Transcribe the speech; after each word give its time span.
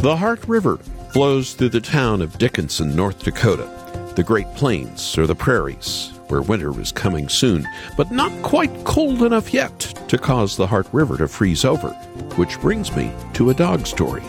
The 0.00 0.16
Heart 0.16 0.46
River 0.46 0.76
flows 1.10 1.54
through 1.54 1.70
the 1.70 1.80
town 1.80 2.22
of 2.22 2.38
Dickinson, 2.38 2.94
North 2.94 3.24
Dakota, 3.24 3.68
the 4.14 4.22
Great 4.22 4.46
Plains 4.54 5.18
or 5.18 5.26
the 5.26 5.34
prairies, 5.34 6.12
where 6.28 6.40
winter 6.40 6.80
is 6.80 6.92
coming 6.92 7.28
soon, 7.28 7.66
but 7.96 8.12
not 8.12 8.30
quite 8.44 8.84
cold 8.84 9.24
enough 9.24 9.52
yet 9.52 9.80
to 10.06 10.16
cause 10.16 10.56
the 10.56 10.68
Heart 10.68 10.86
River 10.92 11.16
to 11.16 11.26
freeze 11.26 11.64
over, 11.64 11.88
which 12.36 12.60
brings 12.60 12.94
me 12.94 13.10
to 13.32 13.50
a 13.50 13.54
dog 13.54 13.88
story. 13.88 14.22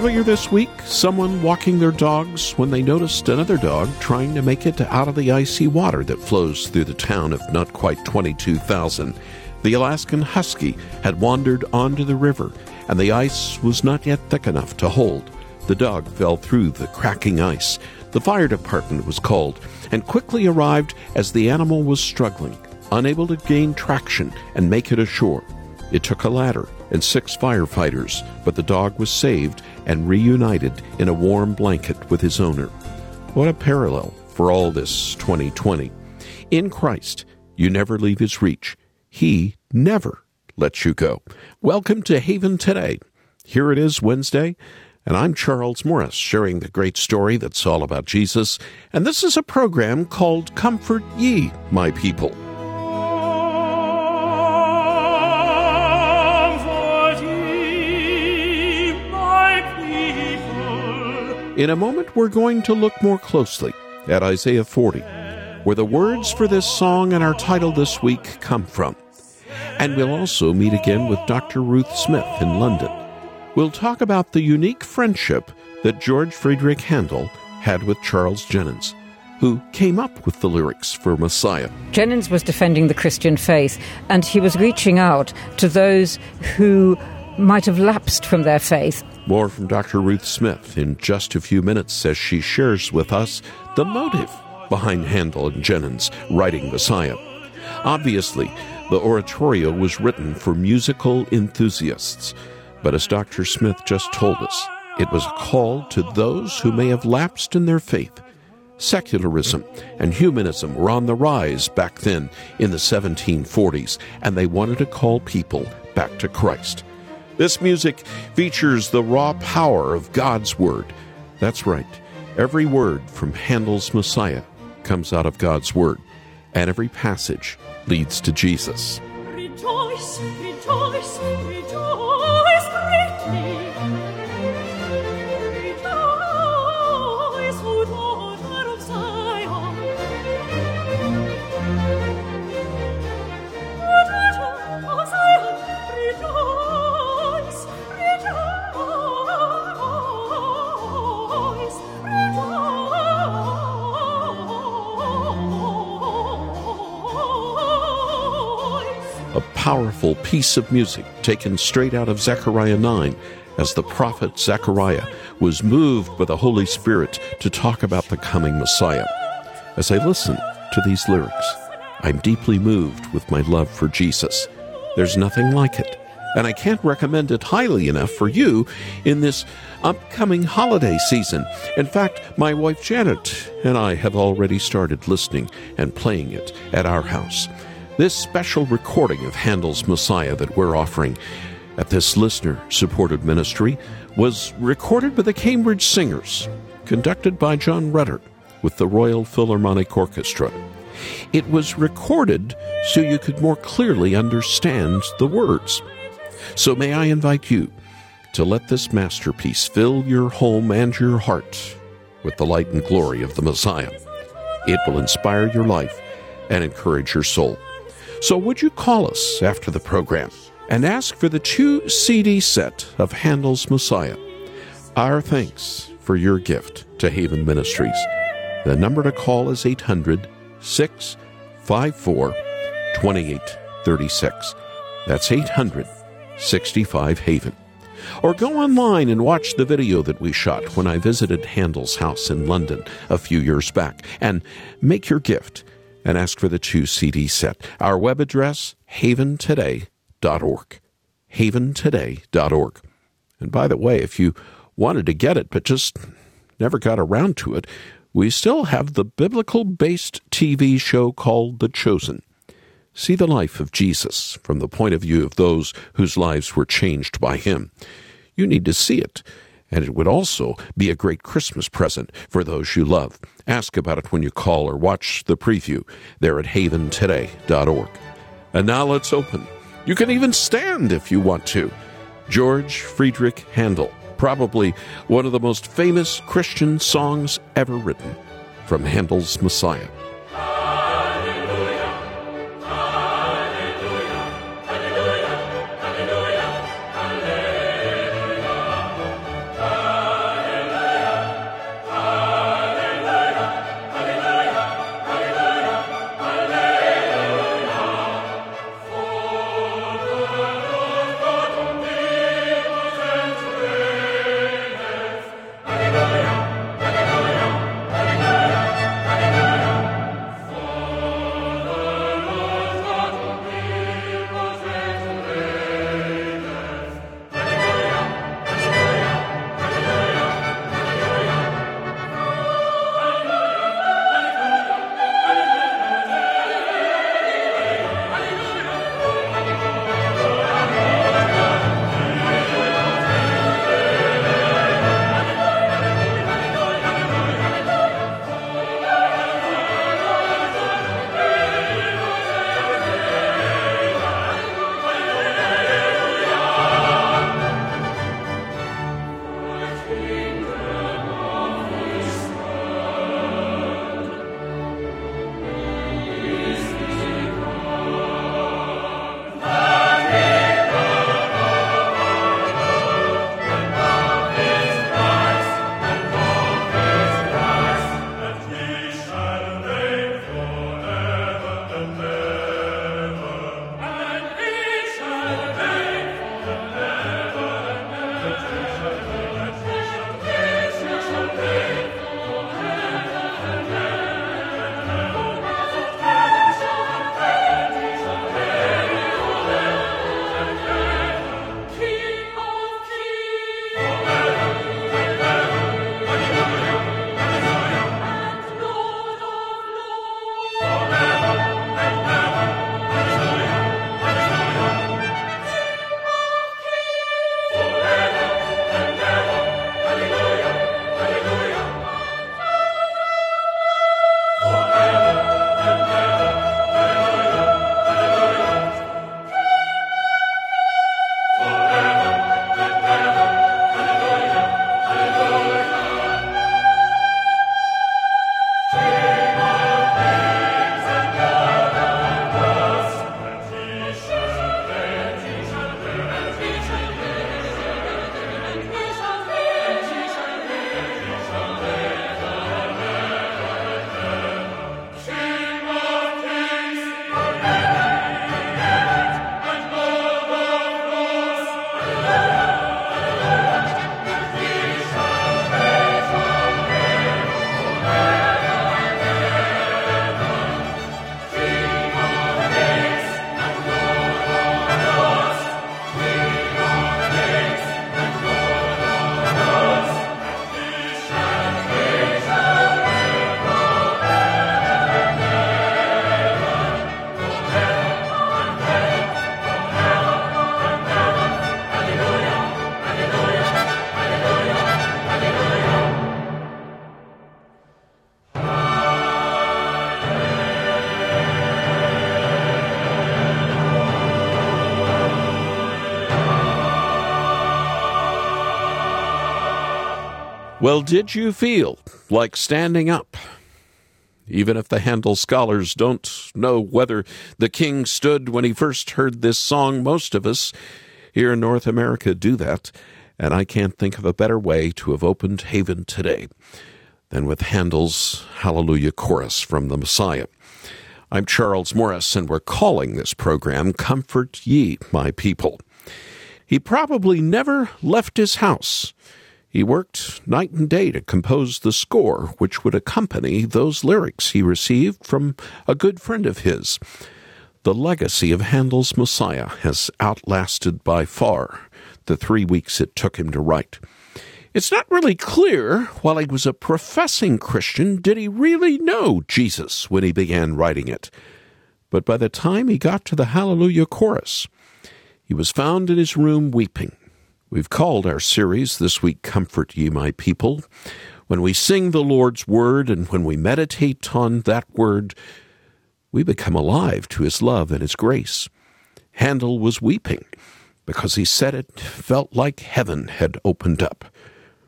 Earlier 0.00 0.22
this 0.22 0.50
week, 0.50 0.70
someone 0.86 1.42
walking 1.42 1.78
their 1.78 1.90
dogs 1.90 2.52
when 2.52 2.70
they 2.70 2.80
noticed 2.80 3.28
another 3.28 3.58
dog 3.58 3.90
trying 4.00 4.34
to 4.34 4.40
make 4.40 4.64
it 4.64 4.80
out 4.80 5.08
of 5.08 5.14
the 5.14 5.30
icy 5.30 5.66
water 5.66 6.02
that 6.04 6.18
flows 6.18 6.68
through 6.68 6.84
the 6.84 6.94
town 6.94 7.34
of 7.34 7.52
not 7.52 7.74
quite 7.74 8.02
22,000. 8.06 9.14
The 9.62 9.74
Alaskan 9.74 10.22
Husky 10.22 10.78
had 11.02 11.20
wandered 11.20 11.66
onto 11.74 12.04
the 12.04 12.16
river, 12.16 12.50
and 12.88 12.98
the 12.98 13.12
ice 13.12 13.62
was 13.62 13.84
not 13.84 14.06
yet 14.06 14.18
thick 14.30 14.46
enough 14.46 14.74
to 14.78 14.88
hold. 14.88 15.30
The 15.66 15.74
dog 15.74 16.08
fell 16.08 16.38
through 16.38 16.70
the 16.70 16.86
cracking 16.86 17.38
ice. 17.38 17.78
The 18.12 18.22
fire 18.22 18.48
department 18.48 19.04
was 19.04 19.18
called 19.18 19.60
and 19.92 20.06
quickly 20.06 20.46
arrived 20.46 20.94
as 21.14 21.30
the 21.30 21.50
animal 21.50 21.82
was 21.82 22.00
struggling, 22.00 22.56
unable 22.90 23.26
to 23.26 23.36
gain 23.36 23.74
traction 23.74 24.32
and 24.54 24.70
make 24.70 24.92
it 24.92 24.98
ashore. 24.98 25.44
It 25.92 26.02
took 26.02 26.24
a 26.24 26.30
ladder 26.30 26.70
and 26.90 27.02
six 27.02 27.36
firefighters, 27.36 28.26
but 28.44 28.54
the 28.54 28.62
dog 28.62 28.98
was 28.98 29.10
saved 29.10 29.62
and 29.86 30.08
reunited 30.08 30.72
in 30.98 31.08
a 31.08 31.14
warm 31.14 31.54
blanket 31.54 32.10
with 32.10 32.20
his 32.20 32.40
owner. 32.40 32.66
What 33.34 33.48
a 33.48 33.54
parallel 33.54 34.14
for 34.28 34.50
all 34.50 34.70
this 34.70 35.14
2020. 35.16 35.90
In 36.50 36.70
Christ, 36.70 37.24
you 37.56 37.70
never 37.70 37.98
leave 37.98 38.18
his 38.18 38.42
reach. 38.42 38.76
He 39.08 39.56
never 39.72 40.24
lets 40.56 40.84
you 40.84 40.94
go. 40.94 41.22
Welcome 41.60 42.02
to 42.04 42.20
Haven 42.20 42.58
Today. 42.58 42.98
Here 43.44 43.72
it 43.72 43.78
is 43.78 44.02
Wednesday, 44.02 44.56
and 45.06 45.16
I'm 45.16 45.34
Charles 45.34 45.84
Morris, 45.84 46.14
sharing 46.14 46.60
the 46.60 46.68
great 46.68 46.96
story 46.96 47.36
that's 47.36 47.66
all 47.66 47.82
about 47.82 48.04
Jesus. 48.04 48.58
And 48.92 49.06
this 49.06 49.24
is 49.24 49.36
a 49.36 49.42
program 49.42 50.04
called 50.04 50.54
Comfort 50.54 51.02
Ye, 51.16 51.50
My 51.70 51.90
People. 51.90 52.34
In 61.56 61.68
a 61.68 61.76
moment, 61.76 62.14
we're 62.14 62.28
going 62.28 62.62
to 62.62 62.74
look 62.74 62.92
more 63.02 63.18
closely 63.18 63.72
at 64.06 64.22
Isaiah 64.22 64.64
40, 64.64 65.00
where 65.64 65.74
the 65.74 65.84
words 65.84 66.30
for 66.30 66.46
this 66.46 66.64
song 66.64 67.12
and 67.12 67.24
our 67.24 67.34
title 67.34 67.72
this 67.72 68.00
week 68.02 68.40
come 68.40 68.64
from. 68.64 68.94
And 69.78 69.96
we'll 69.96 70.14
also 70.14 70.52
meet 70.52 70.72
again 70.72 71.08
with 71.08 71.18
Dr. 71.26 71.60
Ruth 71.60 71.90
Smith 71.96 72.26
in 72.40 72.60
London. 72.60 72.90
We'll 73.56 73.72
talk 73.72 74.00
about 74.00 74.30
the 74.30 74.40
unique 74.40 74.84
friendship 74.84 75.50
that 75.82 76.00
George 76.00 76.32
Friedrich 76.32 76.80
Handel 76.80 77.26
had 77.60 77.82
with 77.82 78.00
Charles 78.02 78.46
Jennens 78.46 78.94
who 79.40 79.58
came 79.72 79.98
up 79.98 80.26
with 80.26 80.38
the 80.40 80.48
lyrics 80.48 80.92
for 80.92 81.16
Messiah. 81.16 81.70
Jennens 81.92 82.30
was 82.30 82.42
defending 82.42 82.88
the 82.88 82.94
Christian 82.94 83.38
faith, 83.38 83.82
and 84.10 84.22
he 84.22 84.38
was 84.38 84.54
reaching 84.56 84.98
out 84.98 85.32
to 85.56 85.66
those 85.66 86.18
who 86.56 86.96
might 87.38 87.64
have 87.64 87.78
lapsed 87.78 88.26
from 88.26 88.42
their 88.42 88.58
faith 88.58 89.02
more 89.30 89.48
from 89.48 89.68
Dr. 89.68 90.00
Ruth 90.00 90.24
Smith 90.24 90.76
in 90.76 90.96
just 90.96 91.36
a 91.36 91.40
few 91.40 91.62
minutes 91.62 92.04
as 92.04 92.18
she 92.18 92.40
shares 92.40 92.92
with 92.92 93.12
us 93.12 93.42
the 93.76 93.84
motive 93.84 94.28
behind 94.68 95.04
Handel 95.04 95.46
and 95.46 95.62
Jennens 95.62 96.10
writing 96.36 96.68
Messiah. 96.72 97.14
Obviously, 97.84 98.50
the 98.90 98.98
oratorio 98.98 99.70
was 99.70 100.00
written 100.00 100.34
for 100.34 100.52
musical 100.52 101.28
enthusiasts, 101.30 102.34
but 102.82 102.92
as 102.92 103.06
Dr. 103.06 103.44
Smith 103.44 103.80
just 103.86 104.12
told 104.12 104.36
us, 104.38 104.66
it 104.98 105.08
was 105.12 105.24
a 105.24 105.34
call 105.38 105.84
to 105.90 106.02
those 106.14 106.58
who 106.58 106.72
may 106.72 106.88
have 106.88 107.04
lapsed 107.04 107.54
in 107.54 107.66
their 107.66 107.78
faith. 107.78 108.20
Secularism 108.78 109.64
and 110.00 110.12
humanism 110.12 110.74
were 110.74 110.90
on 110.90 111.06
the 111.06 111.14
rise 111.14 111.68
back 111.68 112.00
then 112.00 112.28
in 112.58 112.72
the 112.72 112.78
1740s, 112.78 113.96
and 114.22 114.36
they 114.36 114.46
wanted 114.46 114.78
to 114.78 114.86
call 114.86 115.20
people 115.20 115.64
back 115.94 116.18
to 116.18 116.26
Christ. 116.26 116.82
This 117.40 117.62
music 117.62 118.00
features 118.34 118.90
the 118.90 119.02
raw 119.02 119.32
power 119.32 119.94
of 119.94 120.12
God's 120.12 120.58
Word. 120.58 120.84
That's 121.38 121.66
right. 121.66 121.86
Every 122.36 122.66
word 122.66 123.00
from 123.08 123.32
Handel's 123.32 123.94
Messiah 123.94 124.42
comes 124.82 125.14
out 125.14 125.24
of 125.24 125.38
God's 125.38 125.74
Word, 125.74 126.02
and 126.52 126.68
every 126.68 126.90
passage 126.90 127.58
leads 127.86 128.20
to 128.20 128.32
Jesus. 128.32 129.00
Rejoice, 129.32 130.20
rejoice, 130.20 131.18
rejoice 131.46 132.66
greatly. 132.68 133.59
Powerful 159.70 160.16
piece 160.16 160.56
of 160.56 160.72
music 160.72 161.04
taken 161.22 161.56
straight 161.56 161.94
out 161.94 162.08
of 162.08 162.20
Zechariah 162.20 162.76
9 162.76 163.14
as 163.56 163.72
the 163.72 163.84
prophet 163.84 164.36
Zechariah 164.36 165.06
was 165.38 165.62
moved 165.62 166.18
by 166.18 166.24
the 166.24 166.36
Holy 166.36 166.66
Spirit 166.66 167.20
to 167.38 167.48
talk 167.48 167.84
about 167.84 168.02
the 168.06 168.16
coming 168.16 168.58
Messiah. 168.58 169.06
As 169.76 169.92
I 169.92 170.04
listen 170.04 170.34
to 170.34 170.82
these 170.84 171.08
lyrics, 171.08 171.54
I'm 172.00 172.18
deeply 172.18 172.58
moved 172.58 173.14
with 173.14 173.30
my 173.30 173.42
love 173.42 173.70
for 173.70 173.86
Jesus. 173.86 174.48
There's 174.96 175.16
nothing 175.16 175.52
like 175.52 175.78
it, 175.78 176.00
and 176.34 176.48
I 176.48 176.52
can't 176.52 176.82
recommend 176.82 177.30
it 177.30 177.44
highly 177.44 177.86
enough 177.86 178.10
for 178.10 178.26
you 178.26 178.66
in 179.04 179.20
this 179.20 179.44
upcoming 179.84 180.42
holiday 180.42 180.98
season. 180.98 181.46
In 181.76 181.86
fact, 181.86 182.36
my 182.36 182.54
wife 182.54 182.82
Janet 182.82 183.52
and 183.62 183.78
I 183.78 183.94
have 183.94 184.16
already 184.16 184.58
started 184.58 185.06
listening 185.06 185.48
and 185.78 185.94
playing 185.94 186.32
it 186.32 186.52
at 186.72 186.86
our 186.86 187.02
house. 187.02 187.46
This 187.96 188.14
special 188.14 188.64
recording 188.66 189.26
of 189.26 189.34
Handel's 189.34 189.86
Messiah 189.86 190.34
that 190.36 190.56
we're 190.56 190.76
offering 190.76 191.18
at 191.76 191.90
this 191.90 192.16
listener 192.16 192.58
supported 192.70 193.24
ministry 193.24 193.78
was 194.16 194.54
recorded 194.58 195.14
by 195.14 195.22
the 195.22 195.34
Cambridge 195.34 195.84
Singers, 195.84 196.48
conducted 196.86 197.38
by 197.38 197.56
John 197.56 197.92
Rutter 197.92 198.20
with 198.62 198.76
the 198.78 198.86
Royal 198.86 199.24
Philharmonic 199.24 199.96
Orchestra. 199.96 200.50
It 201.32 201.50
was 201.50 201.76
recorded 201.76 202.54
so 202.88 203.00
you 203.00 203.18
could 203.18 203.40
more 203.42 203.56
clearly 203.56 204.14
understand 204.14 205.02
the 205.18 205.26
words. 205.26 205.82
So 206.54 206.74
may 206.74 206.94
I 206.94 207.06
invite 207.06 207.50
you 207.50 207.70
to 208.32 208.44
let 208.44 208.68
this 208.68 208.92
masterpiece 208.92 209.66
fill 209.66 210.04
your 210.04 210.30
home 210.30 210.70
and 210.70 210.98
your 210.98 211.18
heart 211.18 211.76
with 212.22 212.36
the 212.38 212.46
light 212.46 212.68
and 212.68 212.84
glory 212.84 213.22
of 213.22 213.34
the 213.34 213.42
Messiah. 213.42 213.92
It 214.66 214.80
will 214.86 214.98
inspire 214.98 215.50
your 215.52 215.64
life 215.64 216.00
and 216.48 216.64
encourage 216.64 217.14
your 217.14 217.24
soul. 217.24 217.58
So, 218.20 218.36
would 218.36 218.60
you 218.60 218.68
call 218.68 219.10
us 219.10 219.40
after 219.40 219.70
the 219.70 219.80
program 219.80 220.30
and 220.68 220.84
ask 220.84 221.14
for 221.16 221.30
the 221.30 221.38
two 221.38 221.88
CD 221.88 222.38
set 222.38 222.86
of 222.98 223.12
Handel's 223.12 223.70
Messiah? 223.70 224.16
Our 224.94 225.22
thanks 225.22 225.90
for 226.00 226.16
your 226.16 226.38
gift 226.38 226.84
to 226.98 227.08
Haven 227.08 227.46
Ministries. 227.46 227.96
The 228.66 228.76
number 228.76 229.02
to 229.02 229.10
call 229.10 229.48
is 229.48 229.64
800 229.64 230.28
654 230.60 232.32
2836. 232.96 234.54
That's 235.06 235.32
800 235.32 235.86
65 236.36 237.18
Haven. 237.20 237.56
Or 238.22 238.34
go 238.34 238.58
online 238.58 239.08
and 239.08 239.24
watch 239.24 239.54
the 239.54 239.64
video 239.64 240.02
that 240.02 240.20
we 240.20 240.32
shot 240.32 240.76
when 240.76 240.86
I 240.86 240.98
visited 240.98 241.46
Handel's 241.46 241.96
house 241.96 242.28
in 242.28 242.46
London 242.46 242.84
a 243.08 243.16
few 243.16 243.40
years 243.40 243.70
back 243.70 244.04
and 244.20 244.42
make 244.82 245.08
your 245.08 245.20
gift 245.20 245.64
and 246.04 246.18
ask 246.18 246.38
for 246.38 246.48
the 246.48 246.58
two 246.58 246.86
CD 246.86 247.26
set. 247.26 247.56
Our 247.78 247.98
web 247.98 248.20
address, 248.20 248.74
haventoday.org. 248.92 250.80
Haventoday.org. 251.34 252.80
And 253.38 253.50
by 253.50 253.68
the 253.68 253.76
way, 253.76 253.98
if 254.00 254.18
you 254.18 254.34
wanted 254.76 255.06
to 255.06 255.14
get 255.14 255.36
it 255.36 255.50
but 255.50 255.64
just 255.64 255.96
never 256.58 256.78
got 256.78 256.98
around 256.98 257.36
to 257.38 257.54
it, 257.54 257.66
we 258.12 258.28
still 258.30 258.64
have 258.64 258.94
the 258.94 259.04
biblical 259.04 259.64
based 259.64 260.20
TV 260.30 260.80
show 260.80 261.12
called 261.12 261.60
The 261.60 261.68
Chosen. 261.68 262.22
See 262.92 263.14
the 263.14 263.26
life 263.26 263.60
of 263.60 263.72
Jesus 263.72 264.36
from 264.42 264.58
the 264.58 264.68
point 264.68 264.94
of 264.94 265.02
view 265.02 265.24
of 265.24 265.36
those 265.36 265.72
whose 265.94 266.16
lives 266.16 266.56
were 266.56 266.66
changed 266.66 267.20
by 267.20 267.36
him. 267.36 267.70
You 268.36 268.46
need 268.46 268.64
to 268.64 268.74
see 268.74 268.98
it 268.98 269.22
And 269.70 269.84
it 269.84 269.94
would 269.94 270.08
also 270.08 270.56
be 270.76 270.90
a 270.90 270.96
great 270.96 271.22
Christmas 271.22 271.68
present 271.68 272.10
for 272.28 272.42
those 272.42 272.74
you 272.76 272.84
love. 272.84 273.18
Ask 273.46 273.76
about 273.76 273.98
it 273.98 274.12
when 274.12 274.22
you 274.22 274.30
call 274.30 274.68
or 274.68 274.76
watch 274.76 275.24
the 275.24 275.36
preview 275.36 275.86
there 276.18 276.38
at 276.38 276.46
haventoday.org. 276.46 277.88
And 278.52 278.66
now 278.66 278.84
let's 278.84 279.12
open. 279.12 279.46
You 279.86 279.94
can 279.94 280.10
even 280.10 280.32
stand 280.32 280.92
if 280.92 281.10
you 281.10 281.20
want 281.20 281.46
to. 281.46 281.70
George 282.28 282.80
Friedrich 282.80 283.40
Handel, 283.52 283.92
probably 284.16 284.70
one 285.08 285.26
of 285.26 285.32
the 285.32 285.40
most 285.40 285.66
famous 285.66 286.20
Christian 286.26 286.78
songs 286.78 287.40
ever 287.56 287.76
written, 287.76 288.14
from 288.66 288.84
Handel's 288.84 289.40
Messiah. 289.40 289.88
Well, 510.60 510.82
did 510.82 511.14
you 511.14 511.32
feel 511.32 511.78
like 512.10 512.36
standing 512.36 512.90
up? 512.90 513.16
Even 514.28 514.58
if 514.58 514.68
the 514.68 514.80
Handel 514.80 515.16
scholars 515.16 515.72
don't 515.72 516.30
know 516.34 516.60
whether 516.60 517.02
the 517.38 517.48
king 517.48 517.86
stood 517.86 518.28
when 518.28 518.44
he 518.44 518.52
first 518.52 518.90
heard 518.90 519.22
this 519.22 519.38
song, 519.38 519.82
most 519.82 520.14
of 520.14 520.26
us 520.26 520.52
here 521.14 521.32
in 521.32 521.40
North 521.40 521.66
America 521.66 522.14
do 522.14 522.36
that, 522.36 522.72
and 523.18 523.32
I 523.32 523.46
can't 523.46 523.78
think 523.78 523.96
of 523.96 524.04
a 524.04 524.12
better 524.12 524.38
way 524.38 524.70
to 524.72 524.90
have 524.90 525.02
opened 525.02 525.40
Haven 525.40 525.86
today 525.86 526.28
than 527.08 527.24
with 527.24 527.40
Handel's 527.40 528.26
Hallelujah 528.40 528.92
Chorus 528.92 529.40
from 529.40 529.68
the 529.68 529.78
Messiah. 529.78 530.26
I'm 531.10 531.24
Charles 531.24 531.74
Morris, 531.74 532.14
and 532.14 532.28
we're 532.28 532.38
calling 532.38 532.96
this 532.96 533.14
program 533.14 533.72
Comfort 533.72 534.46
Ye, 534.46 534.76
My 534.92 535.10
People. 535.10 535.58
He 536.44 536.58
probably 536.58 537.22
never 537.22 537.70
left 537.82 538.18
his 538.18 538.36
house 538.36 538.92
he 539.50 539.64
worked 539.64 540.26
night 540.28 540.52
and 540.52 540.70
day 540.70 540.92
to 540.92 541.00
compose 541.00 541.58
the 541.58 541.72
score 541.72 542.34
which 542.38 542.62
would 542.62 542.74
accompany 542.74 543.44
those 543.44 543.82
lyrics 543.82 544.30
he 544.30 544.42
received 544.42 545.04
from 545.04 545.34
a 545.66 545.74
good 545.74 546.00
friend 546.00 546.24
of 546.24 546.38
his. 546.38 546.78
The 547.64 547.74
legacy 547.74 548.30
of 548.30 548.40
Handel's 548.40 548.96
Messiah 548.96 549.48
has 549.48 549.90
outlasted 549.98 550.84
by 550.84 551.04
far 551.04 551.60
the 552.06 552.16
three 552.16 552.44
weeks 552.44 552.80
it 552.80 552.94
took 552.94 553.18
him 553.18 553.30
to 553.30 553.40
write. 553.40 553.80
It's 554.54 554.72
not 554.72 554.90
really 554.90 555.14
clear, 555.14 555.84
while 556.02 556.18
he 556.18 556.26
was 556.26 556.46
a 556.46 556.52
professing 556.52 557.38
Christian, 557.38 558.00
did 558.00 558.16
he 558.16 558.28
really 558.28 558.78
know 558.78 559.22
Jesus 559.28 559.90
when 559.90 560.02
he 560.04 560.12
began 560.12 560.56
writing 560.56 560.88
it. 560.88 561.10
But 561.90 562.04
by 562.04 562.16
the 562.16 562.28
time 562.28 562.68
he 562.68 562.78
got 562.78 563.04
to 563.06 563.16
the 563.16 563.26
Hallelujah 563.26 563.86
chorus, 563.86 564.46
he 565.22 565.34
was 565.34 565.50
found 565.50 565.90
in 565.90 565.98
his 565.98 566.16
room 566.16 566.50
weeping 566.50 566.96
We've 567.52 567.68
called 567.68 568.06
our 568.06 568.20
series 568.20 568.78
this 568.78 569.02
week 569.02 569.22
Comfort 569.22 569.76
Ye 569.76 569.90
My 569.90 570.12
People. 570.12 570.62
When 571.26 571.42
we 571.42 571.52
sing 571.52 571.90
the 571.90 572.00
Lord's 572.00 572.46
Word 572.46 572.88
and 572.88 573.08
when 573.08 573.24
we 573.24 573.36
meditate 573.36 574.14
on 574.14 574.42
that 574.42 574.70
Word, 574.72 575.16
we 576.12 576.22
become 576.22 576.54
alive 576.54 577.08
to 577.08 577.24
His 577.24 577.42
love 577.42 577.72
and 577.72 577.80
His 577.80 577.96
grace. 577.96 578.48
Handel 579.14 579.58
was 579.58 579.82
weeping 579.82 580.24
because 580.86 581.16
he 581.16 581.24
said 581.24 581.54
it 581.54 581.80
felt 581.80 582.36
like 582.36 582.60
heaven 582.60 583.08
had 583.08 583.36
opened 583.44 583.82
up. 583.82 584.04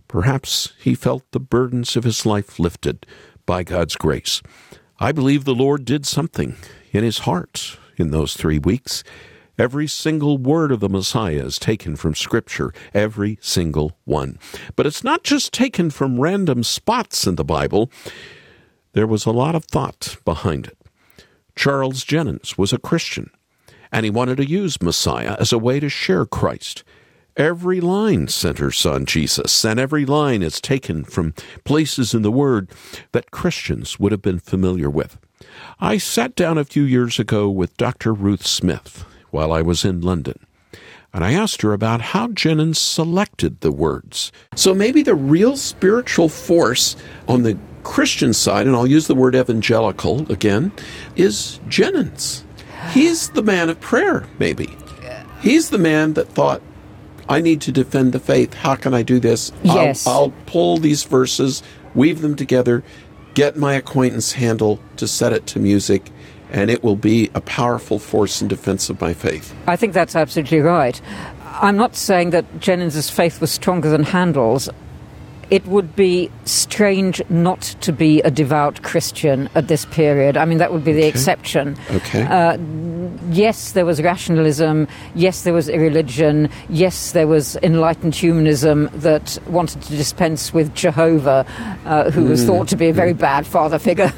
Perhaps 0.09 0.73
he 0.77 0.97
felt 0.97 1.23
the 1.31 1.39
burdens 1.39 1.95
of 1.95 2.03
his 2.03 2.27
life 2.27 2.59
lifted 2.59 3.07
by 3.47 3.63
God's 3.63 3.95
grace. 3.95 4.43
I 4.99 5.13
believe 5.13 5.45
the 5.45 5.55
Lord 5.55 5.85
did 5.85 6.05
something 6.05 6.57
in 6.91 7.05
his 7.05 7.19
heart 7.19 7.79
in 7.97 8.11
those 8.11 8.35
three 8.37 8.59
weeks. 8.59 9.05
Every 9.63 9.87
single 9.87 10.39
word 10.39 10.73
of 10.73 10.81
the 10.81 10.89
Messiah 10.89 11.45
is 11.45 11.57
taken 11.57 11.95
from 11.95 12.17
Scripture, 12.17 12.75
every 12.93 13.39
single 13.41 13.97
one. 14.05 14.37
But 14.75 14.87
it's 14.87 15.05
not 15.05 15.23
just 15.23 15.53
taken 15.53 15.91
from 15.91 16.19
random 16.19 16.65
spots 16.65 17.29
in 17.29 17.37
the 17.37 17.45
Bible, 17.45 17.89
there 18.95 19.07
was 19.07 19.25
a 19.25 19.31
lot 19.31 19.55
of 19.55 19.67
thought 19.67 20.17
behind 20.25 20.67
it. 20.67 20.77
Charles 21.55 22.05
Jennens 22.05 22.59
was 22.59 22.73
a 22.73 22.79
Christian, 22.79 23.31
and 23.93 24.05
he 24.05 24.11
wanted 24.11 24.39
to 24.39 24.51
use 24.51 24.83
Messiah 24.83 25.37
as 25.39 25.53
a 25.53 25.59
way 25.59 25.79
to 25.79 25.89
share 25.89 26.27
Christ. 26.27 26.83
Every 27.37 27.81
line 27.81 28.27
centers 28.27 28.85
on 28.85 29.07
Jesus, 29.07 29.65
and 29.65 29.79
every 29.79 30.05
line 30.05 30.43
is 30.43 30.61
taken 30.61 31.05
from 31.05 31.35
places 31.63 32.15
in 32.15 32.23
the 32.23 32.33
Word 32.33 32.69
that 33.13 33.31
Christians 33.31 34.01
would 34.01 34.11
have 34.11 34.23
been 34.23 34.41
familiar 34.41 34.91
with. 34.91 35.19
I 35.79 35.99
sat 35.99 36.35
down 36.35 36.59
a 36.59 36.65
few 36.65 36.83
years 36.83 37.21
ago 37.21 37.49
with 37.49 37.77
Dr. 37.77 38.13
Ruth 38.13 38.45
Smith 38.45 39.05
while 39.33 39.53
I 39.53 39.63
was 39.63 39.85
in 39.85 40.01
London, 40.01 40.39
and 41.13 41.25
I 41.25 41.33
asked 41.33 41.63
her 41.63 41.73
about 41.73 42.01
how 42.01 42.29
Jennens 42.29 42.77
selected 42.77 43.61
the 43.61 43.73
words. 43.73 44.31
So 44.55 44.73
maybe 44.73 45.03
the 45.03 45.17
real 45.17 45.57
spiritual 45.57 46.29
force 46.29 46.95
on 47.27 47.43
the 47.43 47.59
Christian 47.83 48.33
side, 48.33 48.69
and 48.69 48.77
I'll 48.77 48.87
use 48.87 49.09
the 49.09 49.17
word 49.17 49.35
evangelical 49.35 50.31
again, 50.31 50.71
is 51.17 51.59
Jennens. 51.69 52.45
He's 52.93 53.31
the 53.31 53.43
man 53.43 53.69
of 53.69 53.81
prayer, 53.81 54.29
maybe. 54.39 54.77
He's 55.41 55.71
the 55.71 55.79
man 55.79 56.13
that 56.13 56.29
thought, 56.29 56.63
I 57.29 57.41
need 57.41 57.61
to 57.63 57.73
defend 57.73 58.13
the 58.13 58.21
faith. 58.21 58.55
How 58.55 58.77
can 58.77 58.95
I 58.95 59.03
do 59.03 59.19
this? 59.19 59.51
Yes. 59.65 60.07
I'll, 60.07 60.13
I'll 60.13 60.33
pull 60.47 60.79
these 60.79 61.03
verses, 61.03 61.63
weave 61.95 62.21
them 62.21 62.37
together, 62.37 62.85
get 63.35 63.57
my 63.57 63.75
acquaintance 63.75 64.33
Handel 64.33 64.81
to 64.97 65.09
set 65.09 65.33
it 65.33 65.47
to 65.49 65.59
music, 65.59 66.11
and 66.53 66.71
it 66.71 66.85
will 66.85 66.97
be 66.97 67.31
a 67.35 67.41
powerful 67.41 67.99
force 67.99 68.41
in 68.41 68.47
defense 68.47 68.89
of 68.89 69.01
my 69.01 69.15
faith. 69.15 69.53
I 69.67 69.75
think 69.75 69.95
that's 69.95 70.15
absolutely 70.15 70.61
right. 70.61 71.01
I'm 71.61 71.77
not 71.77 71.97
saying 71.97 72.31
that 72.31 72.61
Jennens's 72.61 73.11
faith 73.11 73.41
was 73.41 73.51
stronger 73.51 73.89
than 73.91 74.05
Handel's. 74.05 74.69
It 75.53 75.67
would 75.67 75.95
be 75.95 76.31
strange 76.47 77.21
not 77.29 77.61
to 77.83 77.93
be 77.93 78.23
a 78.23 78.31
devout 78.31 78.83
Christian 78.83 79.51
at 79.55 79.69
this 79.69 79.85
period. 79.85 80.39
I 80.39 80.47
mean, 80.47 80.57
that 80.57 80.73
would 80.73 80.83
be 80.83 80.93
the 80.95 81.01
Okay. 81.01 81.09
exception. 81.09 81.77
Okay. 81.91 82.23
Uh, 82.23 82.57
yes, 83.31 83.73
there 83.73 83.85
was 83.85 84.01
rationalism. 84.01 84.89
Yes, 85.15 85.43
there 85.43 85.53
was 85.53 85.69
irreligion. 85.69 86.49
Yes, 86.71 87.13
there 87.13 87.27
was 87.27 87.57
enlightened 87.63 88.15
humanism 88.15 88.89
that 88.95 89.39
wanted 89.47 89.83
to 89.83 89.91
dispense 89.95 90.55
with 90.55 90.75
Jehovah, 90.75 91.45
uh, 91.85 92.11
who 92.11 92.25
was 92.25 92.45
thought 92.47 92.67
to 92.69 92.77
be 92.77 92.89
a 92.89 92.93
very 92.95 93.13
bad 93.13 93.47
father 93.47 93.79
figure. 93.79 94.11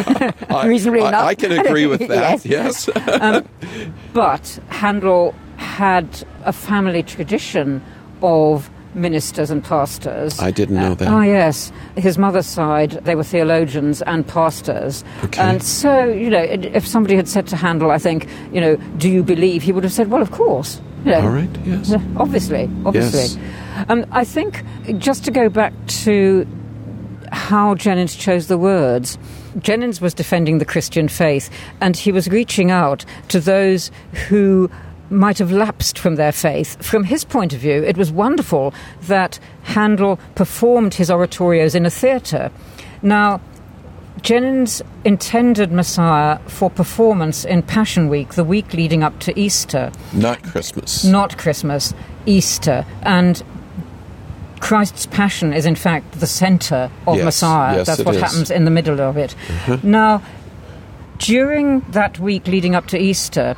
Reasonably 0.64 1.00
I, 1.02 1.08
enough. 1.08 1.24
I 1.24 1.34
can 1.34 1.50
agree 1.50 1.86
with 1.86 2.06
that. 2.14 2.44
yes. 2.46 2.88
But 4.12 4.58
Handel 4.68 5.34
had 5.56 6.06
a 6.44 6.52
family 6.52 7.02
tradition 7.02 7.82
of 8.22 8.70
ministers 8.96 9.50
and 9.50 9.62
pastors. 9.62 10.38
I 10.40 10.50
didn't 10.50 10.76
know 10.76 10.94
that. 10.94 11.08
Ah, 11.08 11.22
yes. 11.22 11.70
His 11.96 12.18
mother's 12.18 12.46
side, 12.46 12.92
they 13.04 13.14
were 13.14 13.22
theologians 13.22 14.02
and 14.02 14.26
pastors. 14.26 15.04
Okay. 15.24 15.40
And 15.40 15.62
so, 15.62 16.06
you 16.06 16.30
know, 16.30 16.42
if 16.42 16.86
somebody 16.86 17.14
had 17.14 17.28
said 17.28 17.46
to 17.48 17.56
Handel, 17.56 17.90
I 17.90 17.98
think, 17.98 18.26
you 18.52 18.60
know, 18.60 18.76
do 18.96 19.08
you 19.08 19.22
believe? 19.22 19.62
He 19.62 19.72
would 19.72 19.84
have 19.84 19.92
said, 19.92 20.08
well, 20.08 20.22
of 20.22 20.30
course. 20.30 20.80
You 21.04 21.12
know, 21.12 21.20
All 21.20 21.28
right, 21.28 21.58
yes. 21.64 21.94
Obviously, 22.16 22.68
obviously. 22.84 23.40
Um, 23.88 24.06
I 24.10 24.24
think, 24.24 24.64
just 24.98 25.24
to 25.26 25.30
go 25.30 25.48
back 25.48 25.72
to 26.04 26.46
how 27.30 27.74
Jennens 27.74 28.18
chose 28.18 28.48
the 28.48 28.58
words. 28.58 29.18
Jennens 29.58 30.00
was 30.00 30.14
defending 30.14 30.58
the 30.58 30.64
Christian 30.64 31.08
faith, 31.08 31.50
and 31.80 31.96
he 31.96 32.10
was 32.10 32.28
reaching 32.28 32.70
out 32.70 33.04
to 33.28 33.38
those 33.40 33.90
who 34.28 34.70
might 35.10 35.38
have 35.38 35.52
lapsed 35.52 35.98
from 35.98 36.16
their 36.16 36.32
faith. 36.32 36.82
From 36.84 37.04
his 37.04 37.24
point 37.24 37.52
of 37.52 37.60
view, 37.60 37.82
it 37.84 37.96
was 37.96 38.10
wonderful 38.10 38.74
that 39.02 39.38
Handel 39.62 40.18
performed 40.34 40.94
his 40.94 41.10
oratorios 41.10 41.74
in 41.74 41.86
a 41.86 41.90
theatre. 41.90 42.50
Now, 43.02 43.40
Jennens 44.22 44.82
intended 45.04 45.70
Messiah 45.70 46.38
for 46.48 46.70
performance 46.70 47.44
in 47.44 47.62
Passion 47.62 48.08
Week, 48.08 48.30
the 48.30 48.42
week 48.44 48.72
leading 48.72 49.02
up 49.04 49.18
to 49.20 49.38
Easter 49.38 49.92
Not 50.12 50.42
Christmas. 50.42 51.04
not 51.04 51.38
Christmas, 51.38 51.94
Easter. 52.24 52.84
And 53.02 53.42
Christ's 54.58 55.06
passion 55.06 55.52
is, 55.52 55.66
in 55.66 55.76
fact, 55.76 56.18
the 56.18 56.26
center 56.26 56.90
of 57.06 57.16
Yes, 57.16 57.24
Messiah. 57.26 57.76
yes, 57.76 57.86
That's 57.86 58.00
it 58.00 58.06
what 58.06 58.16
is. 58.16 58.22
Happens 58.22 58.50
in 58.50 58.64
the 58.64 58.70
middle 58.70 59.00
of 59.00 59.16
it. 59.16 59.36
Mm-hmm. 59.66 59.90
Now, 59.90 60.22
during 61.18 61.80
that 61.90 62.18
week 62.18 62.46
leading 62.46 62.74
up 62.74 62.86
to 62.88 62.98
Easter, 62.98 63.54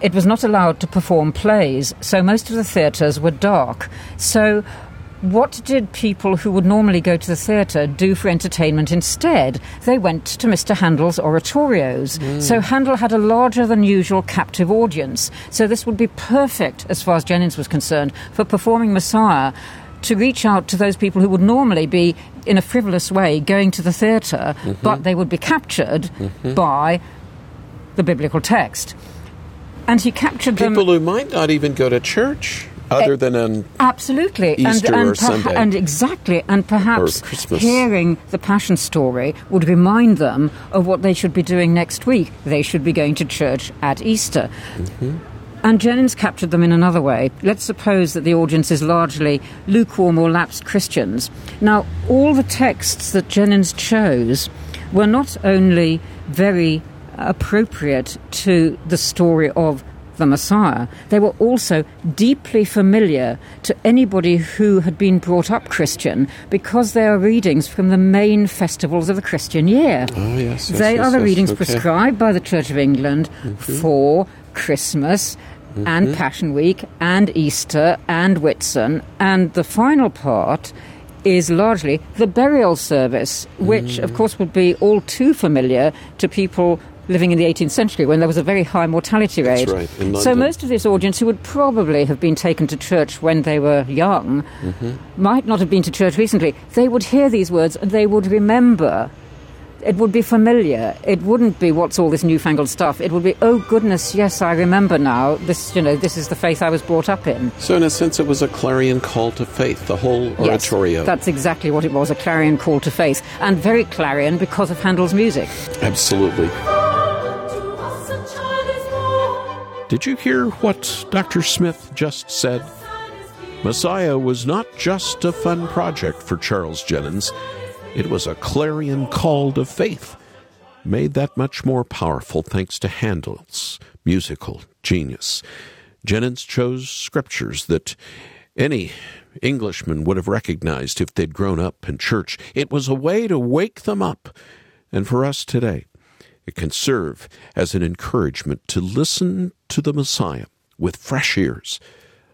it 0.00 0.14
was 0.14 0.26
not 0.26 0.44
allowed 0.44 0.80
to 0.80 0.86
perform 0.86 1.32
plays, 1.32 1.94
so 2.00 2.22
most 2.22 2.50
of 2.50 2.56
the 2.56 2.64
theatres 2.64 3.18
were 3.20 3.30
dark. 3.30 3.88
So, 4.16 4.64
what 5.24 5.60
did 5.64 5.90
people 5.92 6.36
who 6.36 6.52
would 6.52 6.66
normally 6.66 7.00
go 7.00 7.16
to 7.16 7.26
the 7.26 7.36
theatre 7.36 7.86
do 7.86 8.14
for 8.14 8.28
entertainment 8.28 8.92
instead? 8.92 9.58
They 9.86 9.96
went 9.96 10.26
to 10.26 10.46
Mr. 10.46 10.76
Handel's 10.76 11.18
oratorios. 11.18 12.18
Mm. 12.18 12.42
So 12.42 12.60
Handel 12.60 12.96
had 12.96 13.12
a 13.12 13.16
larger 13.16 13.66
than 13.66 13.84
usual 13.84 14.20
captive 14.20 14.70
audience. 14.70 15.30
So 15.50 15.66
this 15.66 15.86
would 15.86 15.96
be 15.96 16.08
perfect, 16.08 16.84
as 16.90 17.02
far 17.02 17.16
as 17.16 17.24
Jennens 17.24 17.56
was 17.56 17.68
concerned, 17.68 18.12
for 18.32 18.44
performing 18.44 18.92
Messiah 18.92 19.54
to 20.02 20.14
reach 20.14 20.44
out 20.44 20.68
to 20.68 20.76
those 20.76 20.96
people 20.96 21.22
who 21.22 21.28
would 21.30 21.40
normally 21.40 21.86
be, 21.86 22.14
in 22.44 22.58
a 22.58 22.62
frivolous 22.62 23.10
way, 23.10 23.40
going 23.40 23.70
to 23.70 23.80
the 23.80 23.92
theatre, 23.92 24.54
but 24.82 24.96
mm-hmm. 24.96 25.02
they 25.02 25.14
would 25.14 25.30
be 25.30 25.38
captured 25.38 26.02
mm-hmm. 26.02 26.52
by 26.52 27.00
the 27.96 28.02
biblical 28.02 28.40
text. 28.42 28.94
And 29.86 30.00
he 30.00 30.10
captured 30.12 30.56
them. 30.56 30.72
People 30.74 30.92
who 30.92 31.00
might 31.00 31.30
not 31.30 31.50
even 31.50 31.74
go 31.74 31.88
to 31.88 32.00
church 32.00 32.66
other 32.90 33.16
than 33.16 33.34
on 33.34 33.64
Absolutely, 33.80 34.54
Easter 34.58 34.88
and, 34.88 34.96
and, 34.96 35.08
or 35.10 35.14
Sunday. 35.14 35.54
and 35.54 35.74
exactly, 35.74 36.42
and 36.48 36.66
perhaps 36.66 37.20
Or 37.20 37.24
Christmas. 37.24 37.62
hearing 37.62 38.18
the 38.30 38.38
Passion 38.38 38.76
story 38.76 39.34
would 39.50 39.66
remind 39.68 40.18
them 40.18 40.50
of 40.72 40.86
what 40.86 41.02
they 41.02 41.14
should 41.14 41.32
be 41.32 41.42
doing 41.42 41.74
next 41.74 42.06
week. 42.06 42.30
They 42.44 42.62
should 42.62 42.84
be 42.84 42.92
going 42.92 43.14
to 43.16 43.24
church 43.24 43.72
at 43.82 44.02
Easter. 44.02 44.50
Mm-hmm. 44.76 45.16
And 45.64 45.80
Jennens 45.80 46.14
captured 46.14 46.50
them 46.50 46.62
in 46.62 46.72
another 46.72 47.00
way. 47.00 47.30
Let's 47.42 47.64
suppose 47.64 48.12
that 48.12 48.20
the 48.20 48.34
audience 48.34 48.70
is 48.70 48.82
largely 48.82 49.40
lukewarm 49.66 50.18
or 50.18 50.30
lapsed 50.30 50.66
Christians. 50.66 51.30
Now, 51.62 51.86
all 52.06 52.34
the 52.34 52.42
texts 52.42 53.12
that 53.12 53.28
Jennens 53.28 53.74
chose 53.74 54.50
were 54.92 55.06
not 55.06 55.38
only 55.42 56.02
very 56.28 56.82
appropriate 57.18 58.18
to 58.30 58.78
the 58.86 58.96
story 58.96 59.50
of 59.50 59.84
the 60.16 60.26
Messiah, 60.26 60.86
they 61.08 61.18
were 61.18 61.34
also 61.38 61.84
deeply 62.14 62.64
familiar 62.64 63.38
to 63.62 63.76
anybody 63.84 64.36
who 64.36 64.80
had 64.80 64.96
been 64.96 65.18
brought 65.18 65.50
up 65.50 65.68
Christian 65.68 66.28
because 66.50 66.92
they 66.92 67.06
are 67.06 67.18
readings 67.18 67.66
from 67.68 67.88
the 67.88 67.98
main 67.98 68.46
festivals 68.46 69.08
of 69.08 69.16
the 69.16 69.22
Christian 69.22 69.68
year. 69.68 70.06
Oh, 70.16 70.36
yes. 70.36 70.70
yes, 70.70 70.78
They 70.78 70.96
yes, 70.96 71.06
are 71.06 71.10
the 71.10 71.18
yes, 71.18 71.24
readings 71.24 71.50
okay. 71.50 71.56
prescribed 71.56 72.18
by 72.18 72.32
the 72.32 72.40
Church 72.40 72.70
of 72.70 72.78
England 72.78 73.28
mm-hmm. 73.42 73.54
for 73.80 74.26
Christmas 74.54 75.36
and 75.76 76.06
mm-hmm. 76.06 76.14
Passion 76.14 76.54
Week 76.54 76.84
and 77.00 77.36
Easter 77.36 77.96
and 78.06 78.38
Whitsun. 78.38 79.04
And 79.18 79.52
the 79.54 79.64
final 79.64 80.10
part 80.10 80.72
is 81.24 81.50
largely 81.50 82.00
the 82.16 82.26
burial 82.26 82.76
service, 82.76 83.46
which, 83.58 83.98
of 83.98 84.12
mm. 84.12 84.16
course, 84.16 84.38
would 84.38 84.52
be 84.52 84.74
all 84.76 85.00
too 85.02 85.32
familiar 85.32 85.90
to 86.18 86.28
people 86.28 86.78
living 87.08 87.32
in 87.32 87.38
the 87.38 87.44
18th 87.44 87.70
century 87.70 88.06
when 88.06 88.18
there 88.20 88.28
was 88.28 88.36
a 88.36 88.42
very 88.42 88.62
high 88.62 88.86
mortality 88.86 89.42
That's 89.42 89.70
rate. 89.70 89.88
right, 89.98 90.16
so 90.22 90.34
most 90.34 90.62
of 90.62 90.68
this 90.68 90.86
audience 90.86 91.18
who 91.18 91.26
would 91.26 91.42
probably 91.42 92.04
have 92.04 92.20
been 92.20 92.34
taken 92.34 92.66
to 92.68 92.76
church 92.76 93.22
when 93.22 93.42
they 93.42 93.58
were 93.58 93.84
young 93.88 94.42
mm-hmm. 94.62 94.94
might 95.16 95.46
not 95.46 95.60
have 95.60 95.70
been 95.70 95.82
to 95.82 95.90
church 95.90 96.16
recently. 96.16 96.54
They 96.74 96.88
would 96.88 97.04
hear 97.04 97.28
these 97.28 97.50
words 97.50 97.76
and 97.76 97.90
they 97.90 98.06
would 98.06 98.26
remember 98.26 99.10
it 99.84 99.96
would 99.96 100.12
be 100.12 100.22
familiar. 100.22 100.96
It 101.04 101.22
wouldn't 101.22 101.58
be 101.60 101.70
what's 101.70 101.98
all 101.98 102.10
this 102.10 102.24
newfangled 102.24 102.68
stuff. 102.68 103.00
It 103.00 103.12
would 103.12 103.22
be, 103.22 103.36
oh 103.42 103.58
goodness, 103.68 104.14
yes, 104.14 104.40
I 104.42 104.52
remember 104.52 104.98
now. 104.98 105.36
This, 105.36 105.76
you 105.76 105.82
know, 105.82 105.96
this 105.96 106.16
is 106.16 106.28
the 106.28 106.34
faith 106.34 106.62
I 106.62 106.70
was 106.70 106.82
brought 106.82 107.08
up 107.08 107.26
in. 107.26 107.52
So, 107.58 107.76
in 107.76 107.82
a 107.82 107.90
sense, 107.90 108.18
it 108.18 108.26
was 108.26 108.42
a 108.42 108.48
clarion 108.48 109.00
call 109.00 109.30
to 109.32 109.46
faith, 109.46 109.86
the 109.86 109.96
whole 109.96 110.30
Yes, 110.30 110.72
oratorio. 110.72 111.04
that's 111.04 111.28
exactly 111.28 111.70
what 111.70 111.84
it 111.84 111.92
was 111.92 112.10
a 112.10 112.14
clarion 112.14 112.58
call 112.58 112.80
to 112.80 112.90
faith. 112.90 113.22
And 113.40 113.56
very 113.56 113.84
clarion 113.84 114.38
because 114.38 114.70
of 114.70 114.80
Handel's 114.80 115.14
music. 115.14 115.48
Absolutely. 115.82 116.48
Did 119.88 120.06
you 120.06 120.16
hear 120.16 120.46
what 120.46 121.06
Dr. 121.10 121.42
Smith 121.42 121.92
just 121.94 122.30
said? 122.30 122.64
Messiah 123.62 124.18
was 124.18 124.46
not 124.46 124.66
just 124.78 125.24
a 125.24 125.32
fun 125.32 125.68
project 125.68 126.22
for 126.22 126.36
Charles 126.36 126.82
Jennens, 126.82 127.30
it 127.94 128.08
was 128.08 128.26
a 128.26 128.34
clarion 128.34 129.06
call 129.06 129.52
to 129.52 129.64
faith, 129.64 130.16
made 130.84 131.14
that 131.14 131.36
much 131.36 131.64
more 131.64 131.84
powerful 131.84 132.42
thanks 132.42 132.78
to 132.80 132.88
Handel's 132.88 133.78
musical 134.04 134.62
genius. 134.82 135.42
Jennens 136.06 136.46
chose 136.46 136.88
scriptures 136.88 137.66
that 137.66 137.94
any 138.56 138.90
Englishman 139.42 140.04
would 140.04 140.16
have 140.16 140.28
recognized 140.28 141.00
if 141.00 141.12
they'd 141.14 141.34
grown 141.34 141.60
up 141.60 141.88
in 141.88 141.98
church. 141.98 142.38
It 142.54 142.70
was 142.70 142.88
a 142.88 142.94
way 142.94 143.28
to 143.28 143.38
wake 143.38 143.82
them 143.82 144.00
up. 144.02 144.36
And 144.92 145.06
for 145.06 145.24
us 145.24 145.44
today, 145.44 145.86
it 146.46 146.54
can 146.54 146.70
serve 146.70 147.28
as 147.56 147.74
an 147.74 147.82
encouragement 147.82 148.66
to 148.68 148.80
listen 148.80 149.52
to 149.68 149.80
the 149.80 149.92
Messiah 149.92 150.46
with 150.78 150.96
fresh 150.96 151.38
ears, 151.38 151.80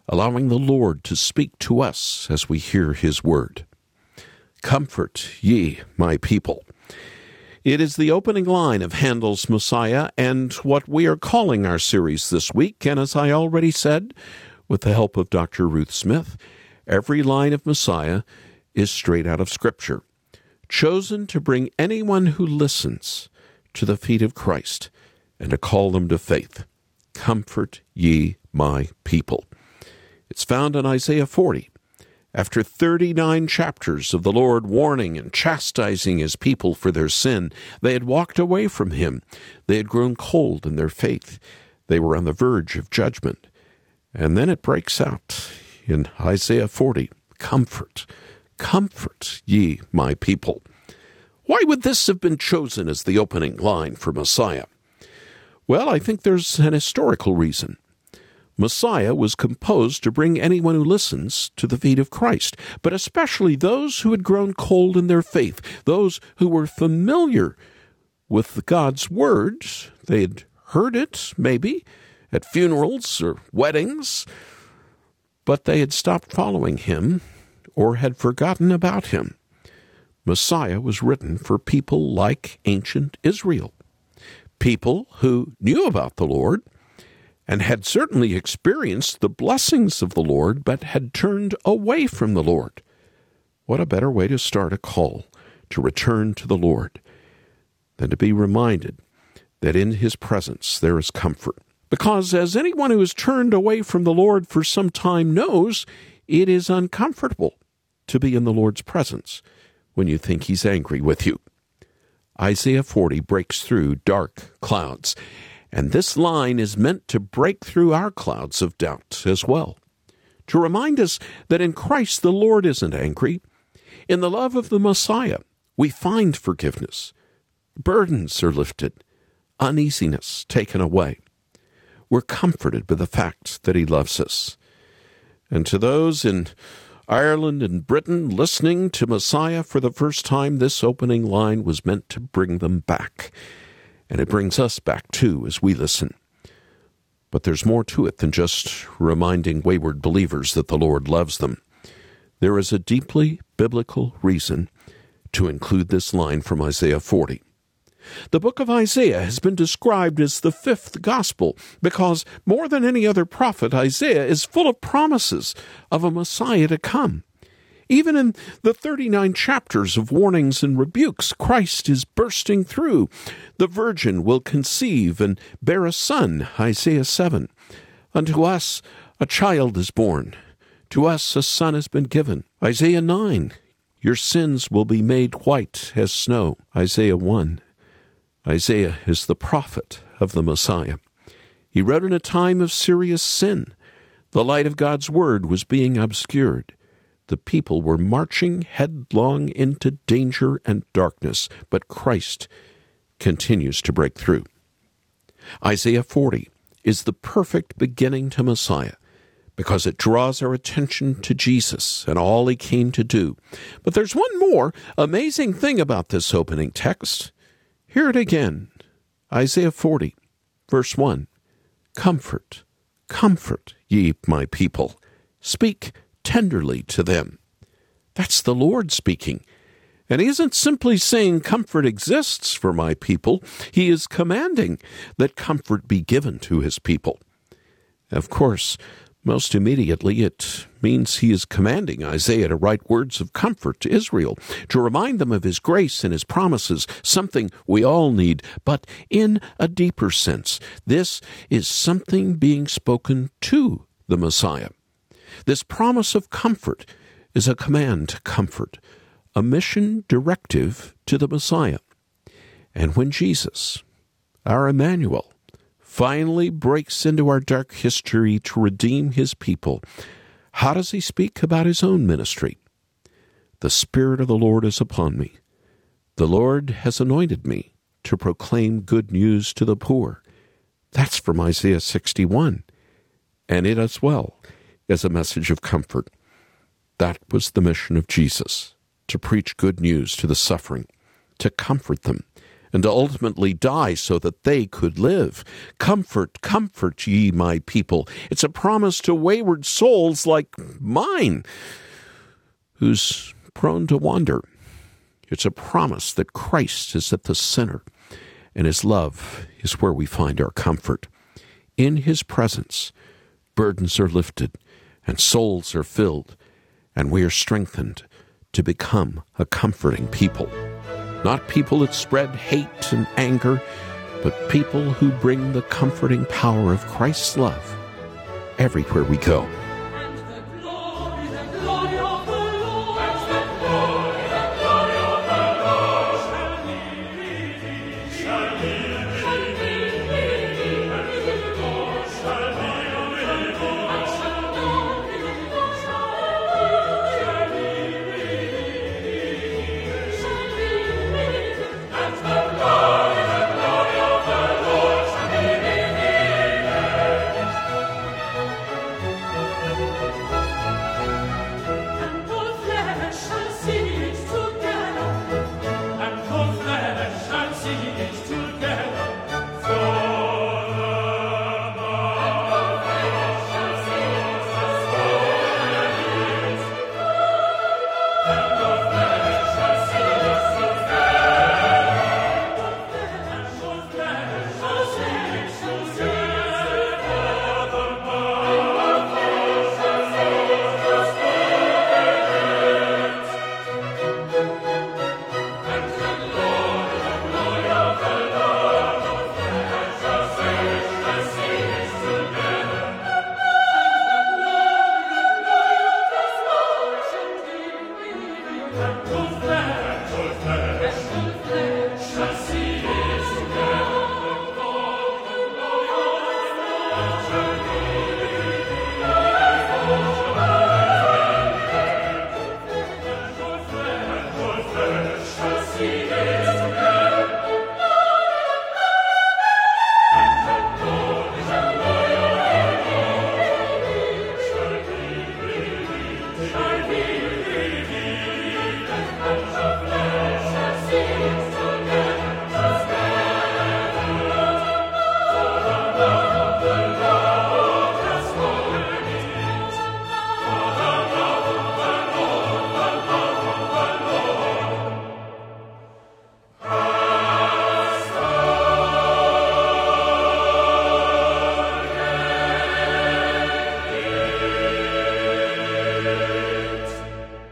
allowing 0.08 0.48
the 0.48 0.58
Lord 0.58 1.04
to 1.04 1.16
speak 1.16 1.58
to 1.60 1.80
us 1.80 2.26
as 2.30 2.48
we 2.48 2.58
hear 2.58 2.92
his 2.92 3.22
word. 3.22 3.66
Comfort 4.62 5.30
ye, 5.40 5.80
my 5.96 6.16
people. 6.16 6.64
It 7.64 7.80
is 7.80 7.96
the 7.96 8.10
opening 8.10 8.46
line 8.46 8.82
of 8.82 8.94
Handel's 8.94 9.48
Messiah 9.48 10.10
and 10.16 10.52
what 10.54 10.88
we 10.88 11.06
are 11.06 11.16
calling 11.16 11.66
our 11.66 11.78
series 11.78 12.30
this 12.30 12.52
week. 12.54 12.86
And 12.86 12.98
as 12.98 13.14
I 13.14 13.30
already 13.30 13.70
said, 13.70 14.14
with 14.66 14.82
the 14.82 14.94
help 14.94 15.16
of 15.16 15.30
Dr. 15.30 15.68
Ruth 15.68 15.90
Smith, 15.90 16.36
every 16.86 17.22
line 17.22 17.52
of 17.52 17.66
Messiah 17.66 18.22
is 18.74 18.90
straight 18.90 19.26
out 19.26 19.40
of 19.40 19.48
Scripture, 19.48 20.02
chosen 20.68 21.26
to 21.26 21.40
bring 21.40 21.70
anyone 21.78 22.26
who 22.26 22.46
listens 22.46 23.28
to 23.74 23.84
the 23.84 23.96
feet 23.96 24.22
of 24.22 24.34
Christ 24.34 24.90
and 25.38 25.50
to 25.50 25.58
call 25.58 25.90
them 25.90 26.08
to 26.08 26.18
faith. 26.18 26.64
Comfort 27.14 27.80
ye 27.94 28.36
my 28.52 28.88
people. 29.04 29.44
It's 30.30 30.44
found 30.44 30.76
in 30.76 30.86
Isaiah 30.86 31.26
40. 31.26 31.70
After 32.32 32.62
39 32.62 33.48
chapters 33.48 34.14
of 34.14 34.22
the 34.22 34.30
Lord 34.30 34.66
warning 34.66 35.18
and 35.18 35.32
chastising 35.32 36.18
his 36.18 36.36
people 36.36 36.76
for 36.76 36.92
their 36.92 37.08
sin, 37.08 37.50
they 37.82 37.92
had 37.92 38.04
walked 38.04 38.38
away 38.38 38.68
from 38.68 38.92
him. 38.92 39.22
They 39.66 39.78
had 39.78 39.88
grown 39.88 40.14
cold 40.14 40.64
in 40.64 40.76
their 40.76 40.88
faith. 40.88 41.40
They 41.88 41.98
were 41.98 42.16
on 42.16 42.24
the 42.24 42.32
verge 42.32 42.76
of 42.76 42.90
judgment. 42.90 43.48
And 44.14 44.36
then 44.36 44.48
it 44.48 44.62
breaks 44.62 45.00
out 45.00 45.50
in 45.86 46.08
Isaiah 46.20 46.68
40 46.68 47.10
Comfort, 47.38 48.06
comfort 48.58 49.42
ye 49.46 49.80
my 49.90 50.14
people. 50.14 50.62
Why 51.50 51.62
would 51.64 51.82
this 51.82 52.06
have 52.06 52.20
been 52.20 52.38
chosen 52.38 52.88
as 52.88 53.02
the 53.02 53.18
opening 53.18 53.56
line 53.56 53.96
for 53.96 54.12
Messiah? 54.12 54.66
Well, 55.66 55.88
I 55.88 55.98
think 55.98 56.22
there's 56.22 56.60
an 56.60 56.72
historical 56.72 57.34
reason. 57.34 57.76
Messiah 58.56 59.16
was 59.16 59.34
composed 59.34 60.04
to 60.04 60.12
bring 60.12 60.40
anyone 60.40 60.76
who 60.76 60.84
listens 60.84 61.50
to 61.56 61.66
the 61.66 61.76
feet 61.76 61.98
of 61.98 62.08
Christ, 62.08 62.56
but 62.82 62.92
especially 62.92 63.56
those 63.56 64.02
who 64.02 64.12
had 64.12 64.22
grown 64.22 64.54
cold 64.54 64.96
in 64.96 65.08
their 65.08 65.22
faith, 65.22 65.60
those 65.86 66.20
who 66.36 66.46
were 66.46 66.68
familiar 66.68 67.56
with 68.28 68.64
God's 68.64 69.10
word. 69.10 69.66
They 70.06 70.20
had 70.20 70.44
heard 70.66 70.94
it, 70.94 71.32
maybe, 71.36 71.84
at 72.30 72.44
funerals 72.44 73.20
or 73.20 73.38
weddings, 73.52 74.24
but 75.44 75.64
they 75.64 75.80
had 75.80 75.92
stopped 75.92 76.32
following 76.32 76.76
him 76.76 77.22
or 77.74 77.96
had 77.96 78.16
forgotten 78.16 78.70
about 78.70 79.06
him. 79.06 79.34
Messiah 80.24 80.80
was 80.80 81.02
written 81.02 81.38
for 81.38 81.58
people 81.58 82.12
like 82.12 82.60
ancient 82.64 83.16
Israel, 83.22 83.72
people 84.58 85.06
who 85.16 85.52
knew 85.60 85.86
about 85.86 86.16
the 86.16 86.26
Lord 86.26 86.62
and 87.48 87.62
had 87.62 87.84
certainly 87.84 88.34
experienced 88.34 89.20
the 89.20 89.28
blessings 89.28 90.02
of 90.02 90.14
the 90.14 90.22
Lord, 90.22 90.64
but 90.64 90.84
had 90.84 91.12
turned 91.12 91.54
away 91.64 92.06
from 92.06 92.34
the 92.34 92.44
Lord. 92.44 92.80
What 93.66 93.80
a 93.80 93.86
better 93.86 94.10
way 94.10 94.28
to 94.28 94.38
start 94.38 94.72
a 94.72 94.78
call 94.78 95.26
to 95.70 95.82
return 95.82 96.34
to 96.34 96.46
the 96.46 96.56
Lord 96.56 97.00
than 97.96 98.10
to 98.10 98.16
be 98.16 98.32
reminded 98.32 98.98
that 99.62 99.74
in 99.74 99.94
His 99.94 100.16
presence 100.16 100.78
there 100.78 100.98
is 100.98 101.10
comfort. 101.10 101.56
Because, 101.88 102.32
as 102.32 102.54
anyone 102.54 102.92
who 102.92 103.00
has 103.00 103.12
turned 103.12 103.52
away 103.52 103.82
from 103.82 104.04
the 104.04 104.14
Lord 104.14 104.46
for 104.46 104.62
some 104.62 104.90
time 104.90 105.34
knows, 105.34 105.86
it 106.28 106.48
is 106.48 106.70
uncomfortable 106.70 107.54
to 108.06 108.20
be 108.20 108.36
in 108.36 108.44
the 108.44 108.52
Lord's 108.52 108.82
presence 108.82 109.42
when 109.94 110.06
you 110.06 110.18
think 110.18 110.44
he's 110.44 110.66
angry 110.66 111.00
with 111.00 111.26
you. 111.26 111.40
Isaiah 112.40 112.82
40 112.82 113.20
breaks 113.20 113.62
through 113.62 113.96
dark 113.96 114.58
clouds, 114.60 115.14
and 115.70 115.92
this 115.92 116.16
line 116.16 116.58
is 116.58 116.76
meant 116.76 117.06
to 117.08 117.20
break 117.20 117.64
through 117.64 117.92
our 117.92 118.10
clouds 118.10 118.62
of 118.62 118.78
doubt 118.78 119.24
as 119.26 119.44
well. 119.44 119.76
To 120.48 120.58
remind 120.58 120.98
us 120.98 121.18
that 121.48 121.60
in 121.60 121.72
Christ 121.72 122.22
the 122.22 122.32
Lord 122.32 122.66
isn't 122.66 122.94
angry. 122.94 123.40
In 124.08 124.20
the 124.20 124.30
love 124.30 124.56
of 124.56 124.68
the 124.68 124.80
Messiah, 124.80 125.38
we 125.76 125.90
find 125.90 126.36
forgiveness. 126.36 127.12
Burdens 127.78 128.42
are 128.42 128.52
lifted, 128.52 129.04
uneasiness 129.60 130.44
taken 130.48 130.80
away. 130.80 131.20
We're 132.08 132.22
comforted 132.22 132.86
by 132.86 132.96
the 132.96 133.06
fact 133.06 133.62
that 133.62 133.76
He 133.76 133.86
loves 133.86 134.18
us. 134.18 134.56
And 135.50 135.64
to 135.66 135.78
those 135.78 136.24
in 136.24 136.48
Ireland 137.10 137.60
and 137.60 137.84
Britain 137.84 138.28
listening 138.28 138.88
to 138.90 139.04
Messiah 139.04 139.64
for 139.64 139.80
the 139.80 139.90
first 139.90 140.24
time, 140.24 140.58
this 140.58 140.84
opening 140.84 141.26
line 141.26 141.64
was 141.64 141.84
meant 141.84 142.08
to 142.10 142.20
bring 142.20 142.58
them 142.58 142.80
back. 142.80 143.32
And 144.08 144.20
it 144.20 144.28
brings 144.28 144.60
us 144.60 144.78
back 144.78 145.10
too 145.10 145.44
as 145.44 145.60
we 145.60 145.74
listen. 145.74 146.14
But 147.32 147.42
there's 147.42 147.66
more 147.66 147.82
to 147.82 148.06
it 148.06 148.18
than 148.18 148.30
just 148.30 148.86
reminding 149.00 149.62
wayward 149.62 150.00
believers 150.00 150.54
that 150.54 150.68
the 150.68 150.78
Lord 150.78 151.08
loves 151.08 151.38
them. 151.38 151.60
There 152.38 152.56
is 152.56 152.72
a 152.72 152.78
deeply 152.78 153.40
biblical 153.56 154.14
reason 154.22 154.70
to 155.32 155.48
include 155.48 155.88
this 155.88 156.14
line 156.14 156.42
from 156.42 156.62
Isaiah 156.62 157.00
40. 157.00 157.42
The 158.30 158.40
book 158.40 158.60
of 158.60 158.70
Isaiah 158.70 159.22
has 159.22 159.38
been 159.38 159.54
described 159.54 160.20
as 160.20 160.40
the 160.40 160.52
fifth 160.52 161.02
gospel 161.02 161.56
because, 161.82 162.24
more 162.46 162.68
than 162.68 162.84
any 162.84 163.06
other 163.06 163.24
prophet, 163.24 163.74
Isaiah 163.74 164.26
is 164.26 164.44
full 164.44 164.68
of 164.68 164.80
promises 164.80 165.54
of 165.90 166.04
a 166.04 166.10
Messiah 166.10 166.68
to 166.68 166.78
come. 166.78 167.24
Even 167.88 168.16
in 168.16 168.34
the 168.62 168.72
39 168.72 169.34
chapters 169.34 169.96
of 169.96 170.12
warnings 170.12 170.62
and 170.62 170.78
rebukes, 170.78 171.32
Christ 171.32 171.88
is 171.88 172.04
bursting 172.04 172.62
through. 172.62 173.08
The 173.58 173.66
virgin 173.66 174.22
will 174.22 174.40
conceive 174.40 175.20
and 175.20 175.40
bear 175.60 175.84
a 175.84 175.92
son, 175.92 176.46
Isaiah 176.58 177.04
7. 177.04 177.48
Unto 178.14 178.44
us 178.44 178.80
a 179.18 179.26
child 179.26 179.76
is 179.76 179.90
born, 179.90 180.36
to 180.90 181.06
us 181.06 181.34
a 181.34 181.42
son 181.42 181.74
has 181.74 181.88
been 181.88 182.04
given, 182.04 182.44
Isaiah 182.62 183.00
9. 183.00 183.52
Your 184.00 184.16
sins 184.16 184.70
will 184.70 184.84
be 184.84 185.02
made 185.02 185.46
white 185.46 185.92
as 185.94 186.12
snow, 186.12 186.58
Isaiah 186.74 187.16
1. 187.16 187.60
Isaiah 188.46 188.98
is 189.06 189.26
the 189.26 189.36
prophet 189.36 190.00
of 190.18 190.32
the 190.32 190.42
Messiah. 190.42 190.96
He 191.70 191.82
wrote 191.82 192.04
in 192.04 192.12
a 192.12 192.18
time 192.18 192.60
of 192.60 192.72
serious 192.72 193.22
sin. 193.22 193.74
The 194.32 194.44
light 194.44 194.66
of 194.66 194.76
God's 194.76 195.10
word 195.10 195.46
was 195.46 195.64
being 195.64 195.98
obscured. 195.98 196.74
The 197.26 197.36
people 197.36 197.82
were 197.82 197.98
marching 197.98 198.62
headlong 198.62 199.50
into 199.50 199.92
danger 200.06 200.60
and 200.64 200.84
darkness, 200.92 201.48
but 201.68 201.88
Christ 201.88 202.48
continues 203.18 203.82
to 203.82 203.92
break 203.92 204.16
through. 204.16 204.44
Isaiah 205.64 206.02
40 206.02 206.48
is 206.82 207.02
the 207.02 207.12
perfect 207.12 207.78
beginning 207.78 208.30
to 208.30 208.42
Messiah 208.42 208.94
because 209.54 209.86
it 209.86 209.98
draws 209.98 210.40
our 210.40 210.54
attention 210.54 211.20
to 211.20 211.34
Jesus 211.34 212.06
and 212.08 212.18
all 212.18 212.46
he 212.46 212.56
came 212.56 212.90
to 212.92 213.04
do. 213.04 213.36
But 213.82 213.92
there's 213.92 214.16
one 214.16 214.38
more 214.38 214.72
amazing 214.96 215.52
thing 215.52 215.78
about 215.78 216.08
this 216.08 216.32
opening 216.32 216.70
text. 216.70 217.32
Hear 217.90 218.08
it 218.08 218.14
again. 218.14 218.68
Isaiah 219.34 219.72
40, 219.72 220.14
verse 220.70 220.96
1. 220.96 221.26
Comfort, 221.96 222.62
comfort 223.08 223.74
ye 223.88 224.14
my 224.28 224.46
people. 224.46 224.94
Speak 225.40 225.90
tenderly 226.22 226.84
to 226.84 227.02
them. 227.02 227.40
That's 228.14 228.42
the 228.42 228.54
Lord 228.54 228.92
speaking. 228.92 229.44
And 230.08 230.20
he 230.20 230.28
isn't 230.28 230.54
simply 230.54 230.98
saying 230.98 231.40
comfort 231.40 231.84
exists 231.84 232.54
for 232.54 232.72
my 232.72 232.94
people, 232.94 233.42
he 233.72 233.88
is 233.88 234.06
commanding 234.06 234.78
that 235.18 235.34
comfort 235.34 235.88
be 235.88 236.00
given 236.00 236.38
to 236.40 236.60
his 236.60 236.78
people. 236.78 237.18
Of 238.12 238.30
course, 238.30 238.78
most 239.24 239.54
immediately, 239.54 240.22
it 240.22 240.66
means 240.80 241.18
he 241.18 241.30
is 241.30 241.44
commanding 241.44 242.02
Isaiah 242.02 242.48
to 242.48 242.56
write 242.56 242.88
words 242.88 243.20
of 243.20 243.32
comfort 243.32 243.80
to 243.80 243.90
Israel, 243.90 244.38
to 244.68 244.80
remind 244.80 245.18
them 245.18 245.30
of 245.30 245.44
his 245.44 245.58
grace 245.58 246.04
and 246.04 246.12
his 246.12 246.24
promises, 246.24 246.86
something 247.02 247.50
we 247.66 247.84
all 247.84 248.12
need. 248.12 248.42
But 248.64 248.86
in 249.10 249.40
a 249.58 249.68
deeper 249.68 250.10
sense, 250.10 250.58
this 250.86 251.20
is 251.50 251.68
something 251.68 252.34
being 252.34 252.66
spoken 252.66 253.30
to 253.42 253.86
the 254.08 254.16
Messiah. 254.16 254.70
This 255.44 255.62
promise 255.62 256.14
of 256.14 256.30
comfort 256.30 256.86
is 257.34 257.46
a 257.46 257.54
command 257.54 258.08
to 258.10 258.20
comfort, 258.22 258.78
a 259.34 259.42
mission 259.42 260.04
directive 260.08 260.94
to 261.06 261.18
the 261.18 261.28
Messiah. 261.28 261.78
And 262.74 262.96
when 262.96 263.10
Jesus, 263.10 263.82
our 264.46 264.66
Emmanuel, 264.66 265.32
finally 265.90 266.50
breaks 266.50 267.04
into 267.04 267.28
our 267.28 267.40
dark 267.40 267.72
history 267.72 268.38
to 268.38 268.60
redeem 268.60 269.10
his 269.10 269.34
people, 269.34 269.82
How 270.52 270.72
does 270.72 270.92
he 270.92 271.00
speak 271.00 271.42
about 271.42 271.66
his 271.66 271.82
own 271.82 272.06
ministry? 272.06 272.58
The 273.58 273.70
Spirit 273.70 274.20
of 274.20 274.28
the 274.28 274.38
Lord 274.38 274.64
is 274.64 274.80
upon 274.80 275.18
me. 275.18 275.32
The 276.14 276.28
Lord 276.28 276.70
has 276.70 277.00
anointed 277.00 277.44
me 277.44 277.74
to 278.04 278.16
proclaim 278.16 278.82
good 278.82 279.10
news 279.10 279.52
to 279.54 279.64
the 279.64 279.74
poor. 279.74 280.22
That's 280.92 281.18
from 281.18 281.40
Isaiah 281.40 281.80
61. 281.80 282.62
And 283.48 283.66
it 283.66 283.76
as 283.76 284.00
well 284.00 284.40
is 284.86 285.04
a 285.04 285.10
message 285.10 285.50
of 285.50 285.60
comfort. 285.60 286.08
That 286.98 287.18
was 287.32 287.50
the 287.50 287.60
mission 287.60 287.96
of 287.96 288.06
Jesus 288.06 288.76
to 289.08 289.18
preach 289.18 289.56
good 289.56 289.80
news 289.80 290.14
to 290.16 290.28
the 290.28 290.36
suffering, 290.36 290.86
to 291.40 291.50
comfort 291.50 292.04
them, 292.04 292.22
and 292.72 292.82
to 292.82 292.90
ultimately 292.90 293.52
die 293.52 293.94
so 293.94 294.18
that 294.18 294.44
they 294.44 294.66
could 294.66 294.98
live. 294.98 295.44
Comfort, 295.78 296.40
comfort 296.40 297.06
ye, 297.06 297.30
my 297.30 297.60
people. 297.60 298.08
It's 298.30 298.44
a 298.44 298.48
promise 298.48 299.00
to 299.00 299.14
wayward 299.14 299.64
souls 299.64 300.26
like 300.26 300.54
mine, 300.80 301.44
who's 302.74 303.34
prone 303.54 303.86
to 303.88 303.96
wander. 303.96 304.42
It's 305.28 305.44
a 305.44 305.50
promise 305.50 306.12
that 306.14 306.32
Christ 306.32 306.94
is 306.94 307.12
at 307.12 307.24
the 307.24 307.34
center, 307.34 307.82
and 308.54 308.66
his 308.66 308.84
love 308.84 309.46
is 309.60 309.80
where 309.80 309.92
we 309.92 310.06
find 310.06 310.40
our 310.40 310.50
comfort. 310.50 311.06
In 311.76 311.98
his 311.98 312.22
presence, 312.22 312.92
burdens 313.54 314.00
are 314.00 314.08
lifted, 314.08 314.56
and 315.06 315.20
souls 315.20 315.74
are 315.74 315.82
filled, 315.82 316.36
and 316.96 317.10
we 317.10 317.22
are 317.22 317.30
strengthened 317.30 318.02
to 318.52 318.62
become 318.62 319.22
a 319.38 319.46
comforting 319.46 320.08
people. 320.08 320.48
Not 321.24 321.46
people 321.48 321.80
that 321.80 321.94
spread 321.94 322.30
hate 322.30 322.92
and 322.92 323.06
anger, 323.16 323.62
but 324.22 324.48
people 324.48 324.90
who 324.90 325.10
bring 325.10 325.52
the 325.52 325.62
comforting 325.62 326.24
power 326.26 326.72
of 326.72 326.86
Christ's 326.86 327.36
love 327.36 327.76
everywhere 328.58 329.04
we 329.04 329.16
go. 329.18 329.48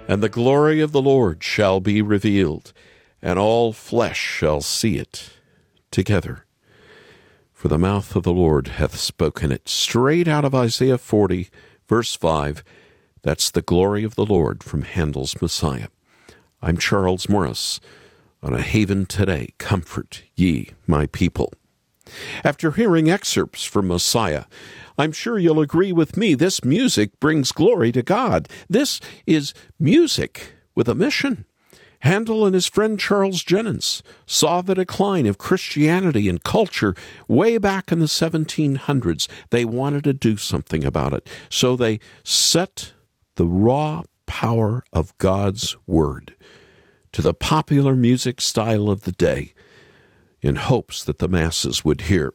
And 0.09 0.23
the 0.23 0.31
glory 0.31 0.81
of 0.81 0.93
the 0.93 1.03
Lord 1.03 1.45
shall 1.45 1.81
be 1.81 2.01
revealed, 2.01 2.73
and 3.21 3.39
all 3.39 3.75
flesh 3.75 4.19
shall 4.19 4.63
see 4.63 4.97
it 4.97 5.31
together. 5.91 6.47
For 7.53 7.69
the 7.69 7.79
mouth 7.79 8.17
of 8.17 8.23
the 8.23 8.33
Lord 8.33 8.69
hath 8.69 8.97
spoken 8.97 9.53
it. 9.53 9.69
Straight 9.69 10.27
out 10.27 10.47
of 10.47 10.55
Isaiah 10.55 10.97
40, 10.97 11.51
verse 11.87 12.15
5. 12.17 12.65
That's 13.23 13.51
the 13.51 13.61
glory 13.61 14.03
of 14.03 14.15
the 14.15 14.25
Lord 14.25 14.65
from 14.65 14.83
Handel's 14.83 15.43
Messiah. 15.43 15.89
I'm 16.63 16.79
Charles 16.79 17.29
Morris. 17.29 17.79
On 18.43 18.55
a 18.55 18.63
haven 18.63 19.05
today, 19.05 19.49
comfort 19.59 20.23
ye, 20.35 20.71
my 20.87 21.07
people. 21.07 21.53
After 22.45 22.73
hearing 22.73 23.11
excerpts 23.11 23.65
from 23.65 23.89
Messiah, 23.89 24.45
I'm 24.97 25.13
sure 25.13 25.39
you'll 25.39 25.61
agree 25.61 25.93
with 25.93 26.17
me 26.17 26.35
this 26.35 26.65
music 26.65 27.19
brings 27.21 27.53
glory 27.53 27.93
to 27.93 28.03
God. 28.03 28.49
This 28.69 29.01
is 29.27 29.55
music 29.79 30.55
with 30.75 30.89
a 30.89 30.95
mission. 30.95 31.45
Handel 32.01 32.47
and 32.47 32.55
his 32.55 32.69
friend 32.69 32.99
Charles 32.99 33.43
Jennens 33.43 34.03
saw 34.27 34.61
the 34.61 34.75
decline 34.75 35.27
of 35.27 35.39
Christianity 35.39 36.29
and 36.29 36.43
culture 36.43 36.95
way 37.27 37.59
back 37.59 37.91
in 37.91 37.99
the 37.99 38.07
1700s. 38.07 39.29
They 39.51 39.65
wanted 39.65 40.05
to 40.05 40.13
do 40.13 40.37
something 40.37 40.85
about 40.85 41.13
it. 41.13 41.29
So 41.49 41.75
they 41.75 41.99
set 42.23 42.93
the 43.35 43.47
raw 43.47 44.03
power 44.27 44.85
of 44.93 45.17
God's 45.19 45.77
Word 45.87 46.37
to 47.13 47.23
the 47.23 47.35
popular 47.35 47.97
music 47.97 48.41
style 48.41 48.91
of 48.91 49.03
the 49.03 49.13
day 49.13 49.55
in 50.43 50.57
hopes 50.57 51.05
that 51.05 51.19
the 51.19 51.29
masses 51.29 51.85
would 51.85 52.03
hear. 52.03 52.33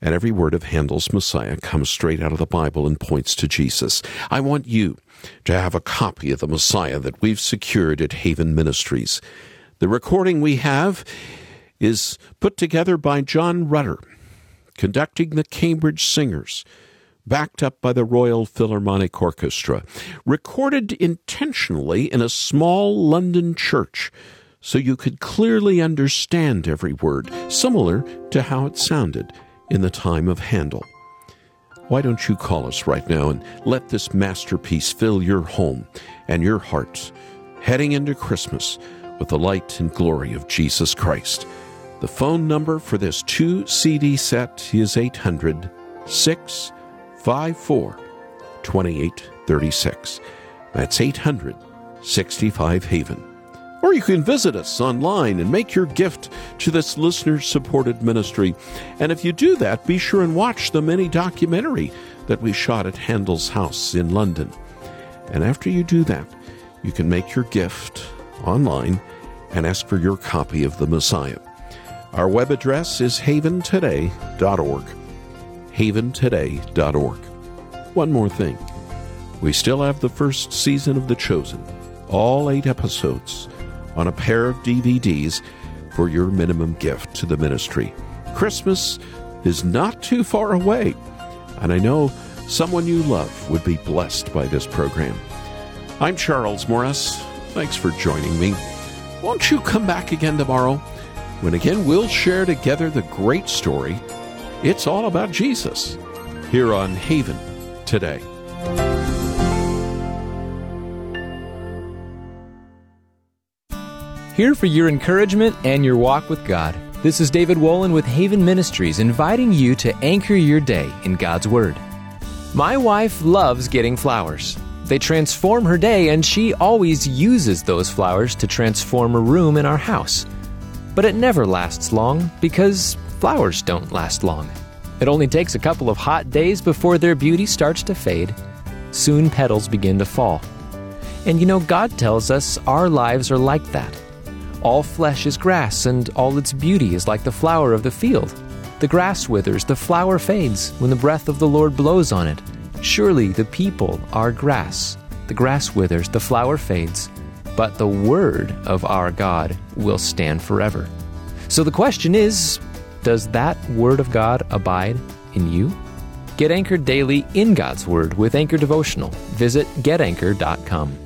And 0.00 0.14
every 0.14 0.32
word 0.32 0.54
of 0.54 0.64
Handel's 0.64 1.12
Messiah 1.12 1.56
comes 1.56 1.88
straight 1.88 2.20
out 2.20 2.32
of 2.32 2.38
the 2.38 2.46
Bible 2.46 2.86
and 2.86 2.98
points 2.98 3.36
to 3.36 3.46
Jesus. 3.46 4.02
I 4.30 4.40
want 4.40 4.66
you 4.66 4.98
to 5.44 5.52
have 5.52 5.76
a 5.76 5.80
copy 5.80 6.32
of 6.32 6.40
the 6.40 6.48
Messiah 6.48 6.98
that 6.98 7.22
we've 7.22 7.38
secured 7.38 8.00
at 8.00 8.12
Haven 8.12 8.54
Ministries. 8.54 9.20
The 9.78 9.88
recording 9.88 10.40
we 10.40 10.56
have 10.56 11.04
is 11.78 12.18
put 12.40 12.56
together 12.56 12.96
by 12.96 13.20
John 13.20 13.68
Rutter, 13.68 13.98
conducting 14.76 15.30
the 15.30 15.44
Cambridge 15.44 16.04
Singers, 16.04 16.64
backed 17.24 17.62
up 17.62 17.80
by 17.80 17.92
the 17.92 18.04
Royal 18.04 18.44
Philharmonic 18.44 19.22
Orchestra, 19.22 19.84
recorded 20.26 20.92
intentionally 20.94 22.12
in 22.12 22.20
a 22.20 22.28
small 22.28 23.08
London 23.08 23.54
church 23.54 24.10
so 24.62 24.78
you 24.78 24.96
could 24.96 25.20
clearly 25.20 25.82
understand 25.82 26.66
every 26.66 26.94
word, 26.94 27.30
similar 27.48 28.02
to 28.30 28.40
how 28.40 28.64
it 28.64 28.78
sounded 28.78 29.32
in 29.70 29.82
the 29.82 29.90
time 29.90 30.28
of 30.28 30.38
Handel. 30.38 30.84
Why 31.88 32.00
don't 32.00 32.28
you 32.28 32.36
call 32.36 32.66
us 32.66 32.86
right 32.86 33.06
now 33.08 33.28
and 33.28 33.44
let 33.66 33.88
this 33.88 34.14
masterpiece 34.14 34.92
fill 34.92 35.22
your 35.22 35.42
home 35.42 35.86
and 36.28 36.42
your 36.42 36.60
hearts, 36.60 37.12
heading 37.60 37.92
into 37.92 38.14
Christmas 38.14 38.78
with 39.18 39.28
the 39.28 39.38
light 39.38 39.80
and 39.80 39.92
glory 39.92 40.32
of 40.32 40.48
Jesus 40.48 40.94
Christ? 40.94 41.46
The 42.00 42.08
phone 42.08 42.46
number 42.46 42.78
for 42.78 42.98
this 42.98 43.22
two 43.24 43.66
CD 43.66 44.16
set 44.16 44.72
is 44.72 44.96
800 44.96 45.68
654 46.06 47.98
2836. 48.62 50.20
That's 50.72 51.00
800 51.00 51.56
65 52.02 52.84
Haven. 52.84 53.31
Or 53.82 53.92
you 53.92 54.00
can 54.00 54.22
visit 54.22 54.54
us 54.54 54.80
online 54.80 55.40
and 55.40 55.50
make 55.50 55.74
your 55.74 55.86
gift 55.86 56.30
to 56.58 56.70
this 56.70 56.96
listener 56.96 57.40
supported 57.40 58.02
ministry. 58.02 58.54
And 59.00 59.10
if 59.10 59.24
you 59.24 59.32
do 59.32 59.56
that, 59.56 59.84
be 59.86 59.98
sure 59.98 60.22
and 60.22 60.36
watch 60.36 60.70
the 60.70 60.80
mini 60.80 61.08
documentary 61.08 61.92
that 62.28 62.40
we 62.40 62.52
shot 62.52 62.86
at 62.86 62.96
Handel's 62.96 63.48
house 63.48 63.94
in 63.94 64.14
London. 64.14 64.50
And 65.32 65.42
after 65.42 65.68
you 65.68 65.82
do 65.82 66.04
that, 66.04 66.26
you 66.82 66.92
can 66.92 67.08
make 67.08 67.34
your 67.34 67.44
gift 67.46 68.06
online 68.44 69.00
and 69.50 69.66
ask 69.66 69.86
for 69.86 69.98
your 69.98 70.16
copy 70.16 70.64
of 70.64 70.78
the 70.78 70.86
Messiah. 70.86 71.38
Our 72.12 72.28
web 72.28 72.50
address 72.50 73.00
is 73.00 73.18
haventoday.org. 73.18 74.84
Haventoday.org. 75.72 77.18
One 77.94 78.12
more 78.12 78.28
thing. 78.28 78.58
We 79.40 79.52
still 79.52 79.82
have 79.82 80.00
the 80.00 80.08
first 80.08 80.52
season 80.52 80.96
of 80.96 81.08
The 81.08 81.16
Chosen, 81.16 81.64
all 82.08 82.50
eight 82.50 82.66
episodes, 82.66 83.48
on 83.96 84.06
a 84.06 84.12
pair 84.12 84.46
of 84.48 84.56
DVDs 84.58 85.42
for 85.94 86.08
your 86.08 86.26
minimum 86.26 86.74
gift 86.74 87.14
to 87.16 87.26
the 87.26 87.36
ministry. 87.36 87.92
Christmas 88.34 88.98
is 89.44 89.64
not 89.64 90.02
too 90.02 90.24
far 90.24 90.52
away, 90.52 90.94
and 91.60 91.72
I 91.72 91.78
know 91.78 92.08
someone 92.48 92.86
you 92.86 93.02
love 93.04 93.50
would 93.50 93.64
be 93.64 93.76
blessed 93.78 94.32
by 94.32 94.46
this 94.46 94.66
program. 94.66 95.18
I'm 96.00 96.16
Charles 96.16 96.68
Morris. 96.68 97.20
Thanks 97.50 97.76
for 97.76 97.90
joining 97.92 98.38
me. 98.40 98.54
Won't 99.22 99.50
you 99.50 99.60
come 99.60 99.86
back 99.86 100.12
again 100.12 100.38
tomorrow 100.38 100.76
when 101.42 101.54
again 101.54 101.84
we'll 101.84 102.08
share 102.08 102.44
together 102.44 102.90
the 102.90 103.02
great 103.02 103.48
story? 103.48 104.00
It's 104.62 104.86
all 104.86 105.06
about 105.06 105.30
Jesus 105.30 105.98
here 106.50 106.74
on 106.74 106.94
Haven 106.94 107.36
today. 107.84 108.22
Here 114.42 114.56
for 114.56 114.66
your 114.66 114.88
encouragement 114.88 115.54
and 115.62 115.84
your 115.84 115.96
walk 115.96 116.28
with 116.28 116.44
God. 116.44 116.74
This 117.00 117.20
is 117.20 117.30
David 117.30 117.58
Wolin 117.58 117.92
with 117.92 118.04
Haven 118.04 118.44
Ministries 118.44 118.98
inviting 118.98 119.52
you 119.52 119.76
to 119.76 119.94
anchor 119.98 120.34
your 120.34 120.58
day 120.58 120.92
in 121.04 121.14
God's 121.14 121.46
Word. 121.46 121.76
My 122.52 122.76
wife 122.76 123.22
loves 123.22 123.68
getting 123.68 123.96
flowers. 123.96 124.58
They 124.86 124.98
transform 124.98 125.64
her 125.64 125.78
day, 125.78 126.08
and 126.08 126.26
she 126.26 126.54
always 126.54 127.06
uses 127.06 127.62
those 127.62 127.88
flowers 127.88 128.34
to 128.34 128.48
transform 128.48 129.14
a 129.14 129.20
room 129.20 129.56
in 129.56 129.64
our 129.64 129.76
house. 129.76 130.26
But 130.96 131.04
it 131.04 131.14
never 131.14 131.46
lasts 131.46 131.92
long 131.92 132.28
because 132.40 132.96
flowers 133.20 133.62
don't 133.62 133.92
last 133.92 134.24
long. 134.24 134.50
It 134.98 135.06
only 135.06 135.28
takes 135.28 135.54
a 135.54 135.60
couple 135.60 135.88
of 135.88 135.98
hot 135.98 136.30
days 136.30 136.60
before 136.60 136.98
their 136.98 137.14
beauty 137.14 137.46
starts 137.46 137.84
to 137.84 137.94
fade. 137.94 138.34
Soon 138.90 139.30
petals 139.30 139.68
begin 139.68 140.00
to 140.00 140.04
fall. 140.04 140.42
And 141.26 141.38
you 141.38 141.46
know, 141.46 141.60
God 141.60 141.96
tells 141.96 142.28
us 142.32 142.58
our 142.66 142.88
lives 142.88 143.30
are 143.30 143.38
like 143.38 143.62
that. 143.70 143.96
All 144.62 144.82
flesh 144.82 145.26
is 145.26 145.36
grass, 145.36 145.86
and 145.86 146.08
all 146.10 146.38
its 146.38 146.52
beauty 146.52 146.94
is 146.94 147.08
like 147.08 147.24
the 147.24 147.32
flower 147.32 147.72
of 147.72 147.82
the 147.82 147.90
field. 147.90 148.32
The 148.78 148.88
grass 148.88 149.28
withers, 149.28 149.64
the 149.64 149.76
flower 149.76 150.18
fades, 150.18 150.70
when 150.78 150.90
the 150.90 150.96
breath 150.96 151.28
of 151.28 151.38
the 151.38 151.48
Lord 151.48 151.76
blows 151.76 152.12
on 152.12 152.28
it. 152.28 152.40
Surely 152.80 153.28
the 153.28 153.44
people 153.44 154.00
are 154.12 154.32
grass. 154.32 154.96
The 155.26 155.34
grass 155.34 155.74
withers, 155.74 156.08
the 156.08 156.20
flower 156.20 156.56
fades, 156.56 157.10
but 157.56 157.76
the 157.78 157.88
word 157.88 158.52
of 158.66 158.84
our 158.84 159.10
God 159.10 159.56
will 159.76 159.98
stand 159.98 160.42
forever. 160.42 160.88
So 161.48 161.64
the 161.64 161.70
question 161.70 162.14
is 162.14 162.58
does 163.02 163.28
that 163.28 163.58
word 163.70 163.98
of 163.98 164.10
God 164.10 164.46
abide 164.50 164.96
in 165.34 165.52
you? 165.52 165.72
Get 166.36 166.50
anchored 166.50 166.84
daily 166.84 167.26
in 167.34 167.54
God's 167.54 167.86
word 167.86 168.14
with 168.14 168.34
Anchor 168.34 168.56
Devotional. 168.56 169.10
Visit 169.34 169.66
getanchor.com. 169.82 171.01